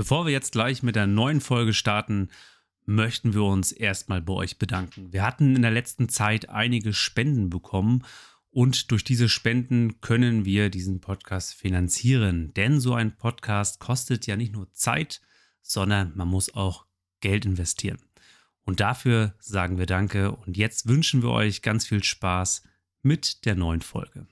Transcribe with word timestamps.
Bevor 0.00 0.24
wir 0.24 0.32
jetzt 0.32 0.52
gleich 0.52 0.82
mit 0.82 0.96
der 0.96 1.06
neuen 1.06 1.42
Folge 1.42 1.74
starten, 1.74 2.30
möchten 2.86 3.34
wir 3.34 3.42
uns 3.42 3.70
erstmal 3.70 4.22
bei 4.22 4.32
euch 4.32 4.58
bedanken. 4.58 5.12
Wir 5.12 5.22
hatten 5.22 5.54
in 5.54 5.60
der 5.60 5.70
letzten 5.70 6.08
Zeit 6.08 6.48
einige 6.48 6.94
Spenden 6.94 7.50
bekommen 7.50 8.06
und 8.48 8.90
durch 8.92 9.04
diese 9.04 9.28
Spenden 9.28 10.00
können 10.00 10.46
wir 10.46 10.70
diesen 10.70 11.02
Podcast 11.02 11.52
finanzieren. 11.52 12.54
Denn 12.54 12.80
so 12.80 12.94
ein 12.94 13.14
Podcast 13.14 13.78
kostet 13.78 14.26
ja 14.26 14.36
nicht 14.36 14.54
nur 14.54 14.72
Zeit, 14.72 15.20
sondern 15.60 16.16
man 16.16 16.28
muss 16.28 16.54
auch 16.54 16.86
Geld 17.20 17.44
investieren. 17.44 17.98
Und 18.64 18.80
dafür 18.80 19.34
sagen 19.38 19.76
wir 19.76 19.84
Danke 19.84 20.32
und 20.32 20.56
jetzt 20.56 20.88
wünschen 20.88 21.22
wir 21.22 21.28
euch 21.28 21.60
ganz 21.60 21.86
viel 21.86 22.02
Spaß 22.02 22.62
mit 23.02 23.44
der 23.44 23.54
neuen 23.54 23.82
Folge. 23.82 24.26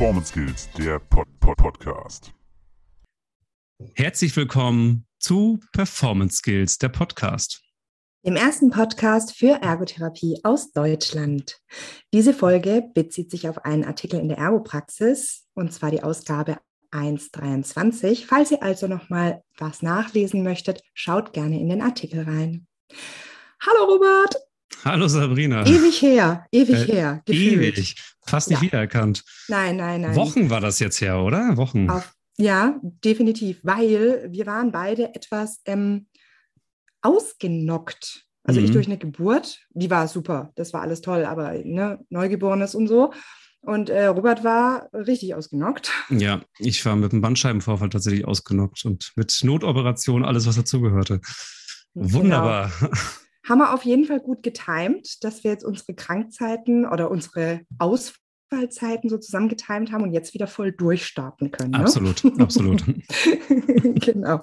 Performance 0.00 0.28
Skills, 0.30 0.68
der 0.78 0.98
Pod 0.98 1.28
-Pod 1.40 1.56
Podcast. 1.56 2.32
Herzlich 3.92 4.34
willkommen 4.34 5.06
zu 5.18 5.60
Performance 5.74 6.38
Skills, 6.38 6.78
der 6.78 6.88
Podcast. 6.88 7.60
Dem 8.24 8.34
ersten 8.34 8.70
Podcast 8.70 9.36
für 9.36 9.60
Ergotherapie 9.60 10.40
aus 10.42 10.72
Deutschland. 10.72 11.60
Diese 12.14 12.32
Folge 12.32 12.84
bezieht 12.94 13.30
sich 13.30 13.46
auf 13.46 13.66
einen 13.66 13.84
Artikel 13.84 14.18
in 14.18 14.30
der 14.30 14.38
Ergopraxis 14.38 15.46
und 15.52 15.70
zwar 15.74 15.90
die 15.90 16.02
Ausgabe 16.02 16.56
1.23. 16.92 18.24
Falls 18.24 18.52
ihr 18.52 18.62
also 18.62 18.86
nochmal 18.86 19.42
was 19.58 19.82
nachlesen 19.82 20.42
möchtet, 20.42 20.80
schaut 20.94 21.34
gerne 21.34 21.60
in 21.60 21.68
den 21.68 21.82
Artikel 21.82 22.22
rein. 22.22 22.66
Hallo 23.60 23.84
Robert! 23.84 24.49
Hallo 24.84 25.08
Sabrina. 25.08 25.66
Ewig 25.66 26.00
her, 26.00 26.46
ewig 26.52 26.88
äh, 26.88 26.92
her. 26.92 27.22
Gefühlt. 27.26 27.78
Ewig. 27.78 27.96
Fast 28.26 28.48
nicht 28.48 28.60
ja. 28.60 28.66
wiedererkannt. 28.66 29.24
Nein, 29.48 29.76
nein, 29.76 30.00
nein. 30.02 30.16
Wochen 30.16 30.48
war 30.48 30.60
das 30.60 30.78
jetzt 30.78 31.00
her, 31.00 31.20
oder? 31.20 31.56
Wochen. 31.56 31.90
Auf, 31.90 32.14
ja, 32.38 32.80
definitiv, 32.82 33.60
weil 33.62 34.28
wir 34.30 34.46
waren 34.46 34.72
beide 34.72 35.14
etwas 35.14 35.60
ähm, 35.66 36.06
ausgenockt. 37.02 38.24
Also 38.42 38.60
mhm. 38.60 38.66
ich 38.66 38.72
durch 38.72 38.86
eine 38.86 38.96
Geburt, 38.96 39.58
die 39.70 39.90
war 39.90 40.08
super, 40.08 40.52
das 40.54 40.72
war 40.72 40.80
alles 40.80 41.02
toll, 41.02 41.26
aber 41.26 41.52
ne, 41.64 41.98
Neugeborenes 42.08 42.74
und 42.74 42.88
so. 42.88 43.12
Und 43.62 43.90
äh, 43.90 44.06
Robert 44.06 44.42
war 44.42 44.88
richtig 44.94 45.34
ausgenockt. 45.34 45.92
Ja, 46.08 46.40
ich 46.58 46.84
war 46.86 46.96
mit 46.96 47.12
einem 47.12 47.20
Bandscheibenvorfall 47.20 47.90
tatsächlich 47.90 48.24
ausgenockt 48.24 48.86
und 48.86 49.12
mit 49.16 49.38
Notoperation 49.42 50.24
alles, 50.24 50.46
was 50.46 50.56
dazugehörte. 50.56 51.20
Genau. 51.94 52.12
Wunderbar. 52.14 52.72
Genau 52.80 52.92
haben 53.50 53.58
wir 53.58 53.74
auf 53.74 53.84
jeden 53.84 54.04
Fall 54.04 54.20
gut 54.20 54.42
getimt, 54.42 55.22
dass 55.24 55.42
wir 55.44 55.50
jetzt 55.50 55.64
unsere 55.64 55.92
Krankzeiten 55.94 56.86
oder 56.86 57.10
unsere 57.10 57.62
Ausfallzeiten 57.78 59.10
so 59.10 59.18
zusammen 59.18 59.48
getimt 59.48 59.90
haben 59.90 60.04
und 60.04 60.12
jetzt 60.12 60.32
wieder 60.34 60.46
voll 60.46 60.70
durchstarten 60.70 61.50
können. 61.50 61.72
Ne? 61.72 61.80
Absolut, 61.80 62.22
absolut. 62.40 62.84
genau. 63.96 64.40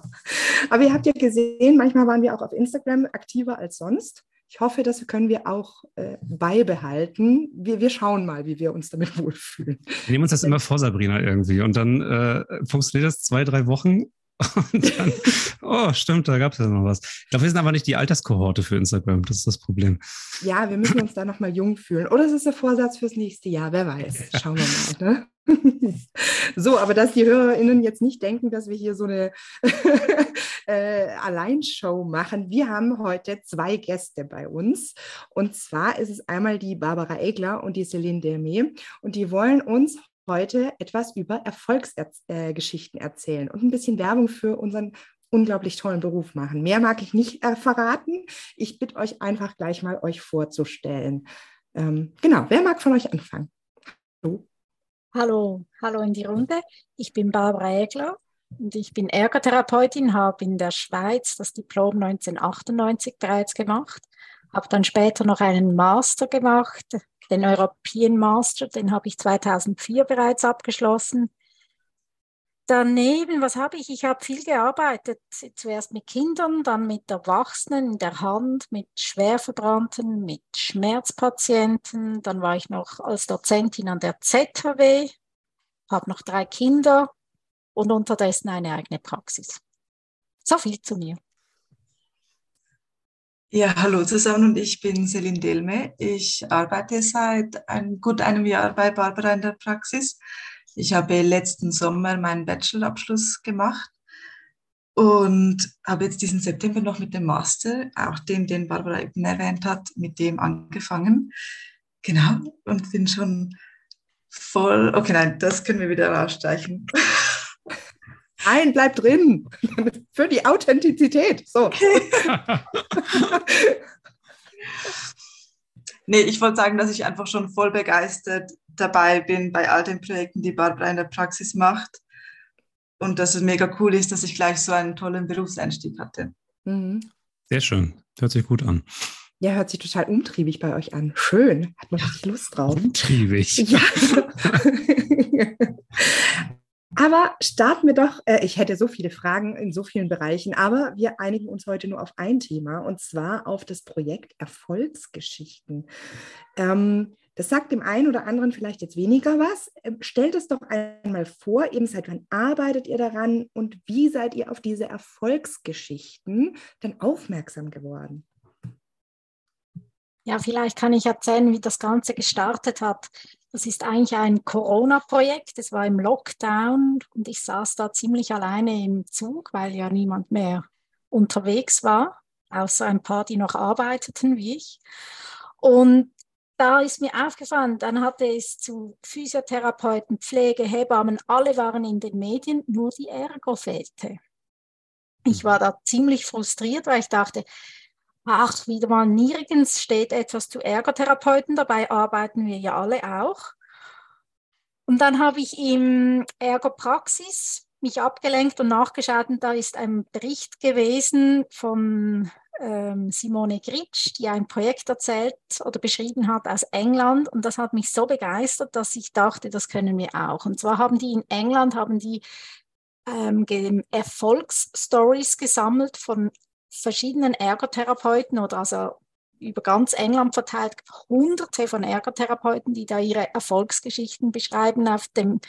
Aber 0.70 0.84
ihr 0.84 0.94
habt 0.94 1.06
ja 1.06 1.14
gesehen, 1.14 1.78
manchmal 1.78 2.06
waren 2.06 2.22
wir 2.22 2.36
auch 2.36 2.42
auf 2.42 2.52
Instagram 2.52 3.06
aktiver 3.06 3.58
als 3.58 3.78
sonst. 3.78 4.24
Ich 4.50 4.60
hoffe, 4.60 4.84
das 4.84 5.08
können 5.08 5.30
wir 5.30 5.48
auch 5.48 5.84
äh, 5.96 6.18
beibehalten. 6.22 7.50
Wir, 7.54 7.80
wir 7.80 7.90
schauen 7.90 8.26
mal, 8.26 8.46
wie 8.46 8.60
wir 8.60 8.74
uns 8.74 8.90
damit 8.90 9.18
wohlfühlen. 9.24 9.80
Wir 10.06 10.12
nehmen 10.12 10.24
uns 10.24 10.32
das 10.32 10.44
immer 10.44 10.60
vor, 10.60 10.80
Sabrina, 10.80 11.22
irgendwie. 11.22 11.62
Und 11.62 11.78
dann 11.78 12.02
äh, 12.02 12.44
funktioniert 12.66 13.08
das 13.08 13.22
zwei, 13.22 13.46
drei 13.46 13.68
Wochen 13.68 14.06
und 14.74 15.00
dann, 15.00 15.14
oh, 15.62 15.94
stimmt, 15.94 16.28
da 16.28 16.38
gab 16.38 16.54
es 16.54 16.60
ja 16.60 16.68
noch 16.68 16.84
was. 16.84 17.00
Ich 17.00 17.30
glaube, 17.30 17.44
wir 17.44 17.50
sind 17.50 17.58
aber 17.58 17.72
nicht 17.72 17.88
die 17.88 17.96
Alterskohorte 17.96 18.62
für 18.62 18.76
Instagram. 18.76 19.24
Das 19.24 19.38
ist 19.38 19.48
das 19.48 19.58
Problem. 19.58 20.00
Ja, 20.42 20.70
wir 20.70 20.78
müssen 20.78 21.02
uns 21.02 21.14
da 21.14 21.26
nochmal 21.26 21.56
jung 21.56 21.76
fühlen. 21.76 22.08
Oder 22.08 22.26
es 22.26 22.32
ist 22.32 22.46
der 22.46 22.54
Vorsatz 22.54 23.00
fürs 23.00 23.16
nächste 23.16 23.50
Jahr, 23.50 23.72
wer 23.72 23.88
weiß. 23.88 24.30
Schauen 24.40 24.58
wir 24.58 25.08
mal. 25.08 25.14
Ne? 25.14 25.28
so, 26.56 26.78
aber 26.78 26.94
dass 26.94 27.14
die 27.14 27.26
HörerInnen 27.26 27.82
jetzt 27.82 28.02
nicht 28.02 28.22
denken, 28.22 28.52
dass 28.52 28.70
wir 28.70 28.76
hier 28.76 28.94
so 28.94 29.06
eine 29.06 29.32
äh, 30.68 31.08
Alleinshow 31.24 32.04
machen. 32.04 32.50
Wir 32.50 32.70
haben 32.70 33.00
heute 33.00 33.42
zwei 33.44 33.78
Gäste 33.78 34.24
bei 34.24 34.48
uns. 34.48 34.94
Und 35.30 35.56
zwar 35.56 35.98
ist 35.98 36.10
es 36.10 36.28
einmal 36.28 36.60
die 36.60 36.76
Barbara 36.76 37.20
Egler 37.20 37.64
und 37.64 37.76
die 37.76 37.86
Celine 37.86 38.20
Dermé. 38.20 38.78
Und 39.02 39.16
die 39.16 39.32
wollen 39.32 39.62
uns 39.62 39.98
heute 40.28 40.74
etwas 40.80 41.16
über 41.16 41.38
Erfolgsgeschichten 41.46 43.00
erzählen 43.00 43.50
und 43.50 43.64
ein 43.64 43.72
bisschen 43.72 43.98
Werbung 43.98 44.28
für 44.28 44.58
unseren 44.58 44.92
unglaublich 45.30 45.76
tollen 45.78 46.00
Beruf 46.00 46.36
machen. 46.36 46.62
Mehr 46.62 46.80
mag 46.80 47.02
ich 47.02 47.14
nicht 47.14 47.44
äh, 47.44 47.56
verraten. 47.56 48.26
Ich 48.56 48.80
bitte 48.80 48.96
euch 48.96 49.22
einfach 49.22 49.58
gleich 49.58 49.84
mal 49.84 50.00
euch 50.02 50.22
vorzustellen. 50.22 51.28
Ähm, 51.74 52.14
genau, 52.22 52.46
wer 52.50 52.62
mag 52.62 52.82
von 52.82 52.94
euch 52.94 53.12
anfangen? 53.12 53.52
Hallo. 54.24 54.48
Hallo, 55.14 55.66
hallo 55.82 56.02
in 56.02 56.14
die 56.14 56.26
Runde. 56.26 56.62
Ich 56.96 57.14
bin 57.14 57.32
Barbara 57.32 57.72
Egler 57.72 58.18
und 58.60 58.76
ich 58.76 58.94
bin 58.94 59.10
Ergotherapeutin, 59.10 60.14
habe 60.14 60.46
in 60.46 60.58
der 60.58 60.72
Schweiz 60.72 61.36
das 61.36 61.54
Diplom 61.54 62.02
1998 62.02 63.18
bereits 63.18 63.54
gemacht, 63.54 64.04
habe 64.54 64.68
dann 64.70 64.84
später 64.84 65.26
noch 65.26 65.42
einen 65.42 65.76
Master 65.76 66.28
gemacht 66.28 66.86
den 67.30 67.46
European 67.46 68.18
Master, 68.18 68.68
den 68.68 68.92
habe 68.92 69.08
ich 69.08 69.18
2004 69.18 70.04
bereits 70.06 70.46
abgeschlossen. 70.46 71.30
Daneben, 72.68 73.42
was 73.42 73.56
habe 73.56 73.78
ich? 73.78 73.90
Ich 73.90 74.04
habe 74.04 74.24
viel 74.24 74.44
gearbeitet, 74.44 75.22
zuerst 75.56 75.94
mit 75.94 76.06
Kindern, 76.06 76.64
dann 76.64 76.86
mit 76.86 77.10
Erwachsenen 77.10 77.94
in 77.94 77.98
der 77.98 78.20
Hand, 78.20 78.66
mit 78.72 78.90
Schwerverbrannten, 79.00 80.26
mit 80.26 80.44
Schmerzpatienten. 80.54 82.22
Dann 82.22 82.42
war 82.42 82.58
ich 82.58 82.70
noch 82.70 83.00
als 83.00 83.26
Dozentin 83.26 83.88
an 83.88 84.00
der 84.00 84.20
ZHW, 84.20 85.10
habe 85.90 86.10
noch 86.10 86.22
drei 86.22 86.44
Kinder 86.44 87.10
und 87.74 87.90
unterdessen 87.90 88.50
eine 88.50 88.74
eigene 88.74 89.00
Praxis. 89.00 89.62
So 90.44 90.58
viel 90.58 90.82
zu 90.82 90.98
mir. 90.98 91.16
Ja, 93.50 93.74
hallo 93.78 94.04
zusammen 94.04 94.50
und 94.50 94.58
ich 94.58 94.82
bin 94.82 95.08
Celine 95.08 95.40
Delme. 95.40 95.94
Ich 95.98 96.46
arbeite 96.52 97.02
seit 97.02 97.70
ein, 97.70 98.02
gut 98.02 98.20
einem 98.20 98.46
Jahr 98.46 98.76
bei 98.76 98.92
Barbara 98.92 99.32
in 99.32 99.42
der 99.42 99.54
Praxis. 99.54 100.20
Ich 100.76 100.92
habe 100.92 101.22
letzten 101.22 101.72
Sommer 101.72 102.18
meinen 102.18 102.46
Bachelorabschluss 102.46 103.42
gemacht 103.44 103.90
und 104.96 105.66
habe 105.86 106.04
jetzt 106.04 106.22
diesen 106.22 106.42
September 106.42 106.82
noch 106.82 107.00
mit 107.00 107.14
dem 107.14 107.24
Master, 107.24 107.90
auch 107.96 108.20
den, 108.20 108.48
den 108.48 108.68
Barbara 108.68 109.00
eben 109.00 109.24
erwähnt 109.24 109.64
hat, 109.64 109.92
mit 109.96 110.20
dem 110.20 110.42
angefangen. 110.42 111.32
Genau, 112.02 112.42
und 112.66 112.92
bin 112.92 113.08
schon 113.08 113.56
voll, 114.30 114.94
okay, 114.94 115.14
nein, 115.14 115.40
das 115.40 115.64
können 115.64 115.80
wir 115.80 115.88
wieder 115.88 116.12
rausstreichen. 116.12 116.86
Nein, 118.46 118.74
bleib 118.74 118.96
drin. 118.96 119.48
Für 120.14 120.28
die 120.28 120.46
Authentizität. 120.46 121.48
So. 121.48 121.70
nee, 126.06 126.22
ich 126.22 126.40
wollte 126.42 126.58
sagen, 126.58 126.78
dass 126.78 126.92
ich 126.92 127.06
einfach 127.06 127.28
schon 127.28 127.50
voll 127.50 127.72
begeistert 127.72 128.52
dabei 128.68 129.22
bin 129.22 129.52
bei 129.52 129.70
all 129.70 129.84
den 129.84 130.02
Projekten, 130.02 130.42
die 130.42 130.52
Barbara 130.52 130.90
in 130.90 130.98
der 130.98 131.06
Praxis 131.06 131.56
macht. 131.56 132.02
Und 133.00 133.20
dass 133.20 133.36
es 133.36 133.42
mega 133.42 133.78
cool 133.80 133.94
ist, 133.94 134.12
dass 134.12 134.24
ich 134.24 134.36
gleich 134.36 134.60
so 134.60 134.72
einen 134.72 134.96
tollen 134.96 135.28
Berufseinstieg 135.28 136.00
hatte. 136.00 136.34
Mhm. 136.66 137.02
Sehr 137.50 137.62
schön. 137.62 137.94
Hört 138.20 138.32
sich 138.32 138.46
gut 138.46 138.64
an. 138.64 138.84
Ja, 139.40 139.54
hört 139.54 139.70
sich 139.70 139.80
total 139.80 140.06
umtriebig 140.06 140.60
bei 140.60 140.74
euch 140.74 140.96
an. 140.96 141.14
Schön. 141.16 141.76
Hat 141.78 141.92
man 141.92 142.02
richtig 142.02 142.26
Lust 142.26 142.58
drauf. 142.58 142.76
Umtriebig. 142.76 143.58
Ja. 143.58 143.80
Aber 146.96 147.36
starten 147.42 147.88
wir 147.88 147.94
doch, 147.94 148.22
äh, 148.26 148.44
ich 148.46 148.58
hätte 148.58 148.78
so 148.78 148.88
viele 148.88 149.10
Fragen 149.10 149.58
in 149.58 149.74
so 149.74 149.84
vielen 149.84 150.08
Bereichen, 150.08 150.54
aber 150.54 150.94
wir 150.96 151.20
einigen 151.20 151.50
uns 151.50 151.68
heute 151.68 151.88
nur 151.88 152.02
auf 152.02 152.14
ein 152.16 152.40
Thema 152.40 152.80
und 152.80 153.02
zwar 153.02 153.46
auf 153.46 153.66
das 153.66 153.82
Projekt 153.84 154.34
Erfolgsgeschichten. 154.38 155.88
Ähm, 156.56 157.16
das 157.36 157.50
sagt 157.50 157.72
dem 157.72 157.82
einen 157.82 158.08
oder 158.08 158.26
anderen 158.26 158.52
vielleicht 158.52 158.82
jetzt 158.82 158.96
weniger 158.96 159.38
was. 159.38 159.72
Ähm, 159.84 159.98
stellt 160.00 160.34
es 160.34 160.48
doch 160.48 160.62
einmal 160.62 161.26
vor, 161.26 161.72
eben 161.74 161.88
seit 161.88 162.08
wann 162.08 162.26
arbeitet 162.30 162.88
ihr 162.88 162.98
daran 162.98 163.48
und 163.54 163.78
wie 163.86 164.08
seid 164.08 164.34
ihr 164.34 164.50
auf 164.50 164.62
diese 164.62 164.86
Erfolgsgeschichten 164.86 166.58
dann 166.80 167.00
aufmerksam 167.02 167.70
geworden? 167.70 168.26
Ja, 170.24 170.40
vielleicht 170.40 170.78
kann 170.78 170.94
ich 170.94 171.06
erzählen, 171.06 171.54
wie 171.54 171.62
das 171.62 171.80
Ganze 171.80 172.14
gestartet 172.14 172.82
hat. 172.82 173.08
Das 173.58 173.66
ist 173.66 173.84
eigentlich 173.84 174.16
ein 174.16 174.46
Corona-Projekt. 174.46 175.58
Es 175.58 175.72
war 175.72 175.84
im 175.88 176.00
Lockdown 176.00 177.00
und 177.16 177.28
ich 177.28 177.42
saß 177.42 177.74
da 177.74 177.92
ziemlich 177.92 178.32
alleine 178.32 178.86
im 178.86 179.08
Zug, 179.08 179.52
weil 179.52 179.74
ja 179.74 179.90
niemand 179.90 180.30
mehr 180.30 180.64
unterwegs 181.10 181.84
war, 181.84 182.22
außer 182.52 182.86
ein 182.86 183.02
paar, 183.02 183.26
die 183.26 183.36
noch 183.36 183.56
arbeiteten 183.56 184.38
wie 184.38 184.58
ich. 184.58 184.80
Und 185.60 186.14
da 186.58 186.82
ist 186.82 187.02
mir 187.02 187.10
aufgefallen, 187.16 187.80
dann 187.80 188.02
hatte 188.02 188.28
es 188.28 188.60
zu 188.60 188.96
Physiotherapeuten, 189.02 190.20
Pflege, 190.20 190.62
Hebammen, 190.62 191.18
alle 191.26 191.58
waren 191.58 191.84
in 191.84 192.00
den 192.00 192.20
Medien, 192.20 192.64
nur 192.68 192.92
die 192.92 193.08
Ergo 193.08 193.56
fehlte. 193.56 194.18
Ich 195.26 195.44
war 195.44 195.58
da 195.58 195.80
ziemlich 195.84 196.28
frustriert, 196.28 196.86
weil 196.86 197.00
ich 197.00 197.10
dachte, 197.10 197.44
ach, 198.28 198.68
wieder 198.68 198.88
mal 198.88 199.06
nirgends 199.06 199.82
steht 199.82 200.12
etwas 200.12 200.50
zu 200.50 200.60
Ergotherapeuten, 200.60 201.56
dabei 201.56 201.90
arbeiten 201.90 202.46
wir 202.46 202.58
ja 202.58 202.80
alle 202.80 203.04
auch. 203.04 203.54
Und 204.86 205.00
dann 205.00 205.20
habe 205.20 205.40
ich 205.40 205.58
im 205.58 206.26
Ergopraxis 206.40 207.68
mich 207.82 208.02
abgelenkt 208.02 208.60
und 208.60 208.70
nachgeschaut 208.70 209.30
und 209.30 209.44
da 209.44 209.52
ist 209.54 209.78
ein 209.78 210.06
Bericht 210.12 210.60
gewesen 210.60 211.46
von 211.52 212.32
ähm, 212.60 213.12
Simone 213.12 213.60
Gritsch, 213.60 214.14
die 214.18 214.28
ein 214.30 214.48
Projekt 214.48 214.90
erzählt 214.90 215.36
oder 215.64 215.80
beschrieben 215.80 216.28
hat 216.28 216.48
aus 216.48 216.64
England 216.64 217.30
und 217.32 217.46
das 217.46 217.58
hat 217.58 217.74
mich 217.74 217.92
so 217.92 218.08
begeistert, 218.08 218.76
dass 218.76 218.96
ich 218.96 219.14
dachte, 219.14 219.50
das 219.50 219.68
können 219.68 219.98
wir 219.98 220.10
auch. 220.16 220.46
Und 220.46 220.60
zwar 220.60 220.78
haben 220.80 220.98
die 220.98 221.14
in 221.14 221.24
England 221.30 221.76
haben 221.76 222.00
die 222.00 222.22
ähm, 223.08 223.46
Erfolgsstories 223.92 225.38
gesammelt 225.38 225.98
von 225.98 226.32
verschiedenen 226.70 227.34
Ergotherapeuten 227.34 228.40
oder 228.40 228.60
also 228.60 228.92
über 229.40 229.62
ganz 229.62 229.94
England 229.94 230.34
verteilt 230.34 230.76
hunderte 231.10 231.68
von 231.68 231.84
Ergotherapeuten, 231.84 232.74
die 232.74 232.86
da 232.86 233.00
ihre 233.00 233.34
Erfolgsgeschichten 233.34 234.32
beschreiben 234.32 234.88
auf 234.88 235.08
dem, 235.10 235.40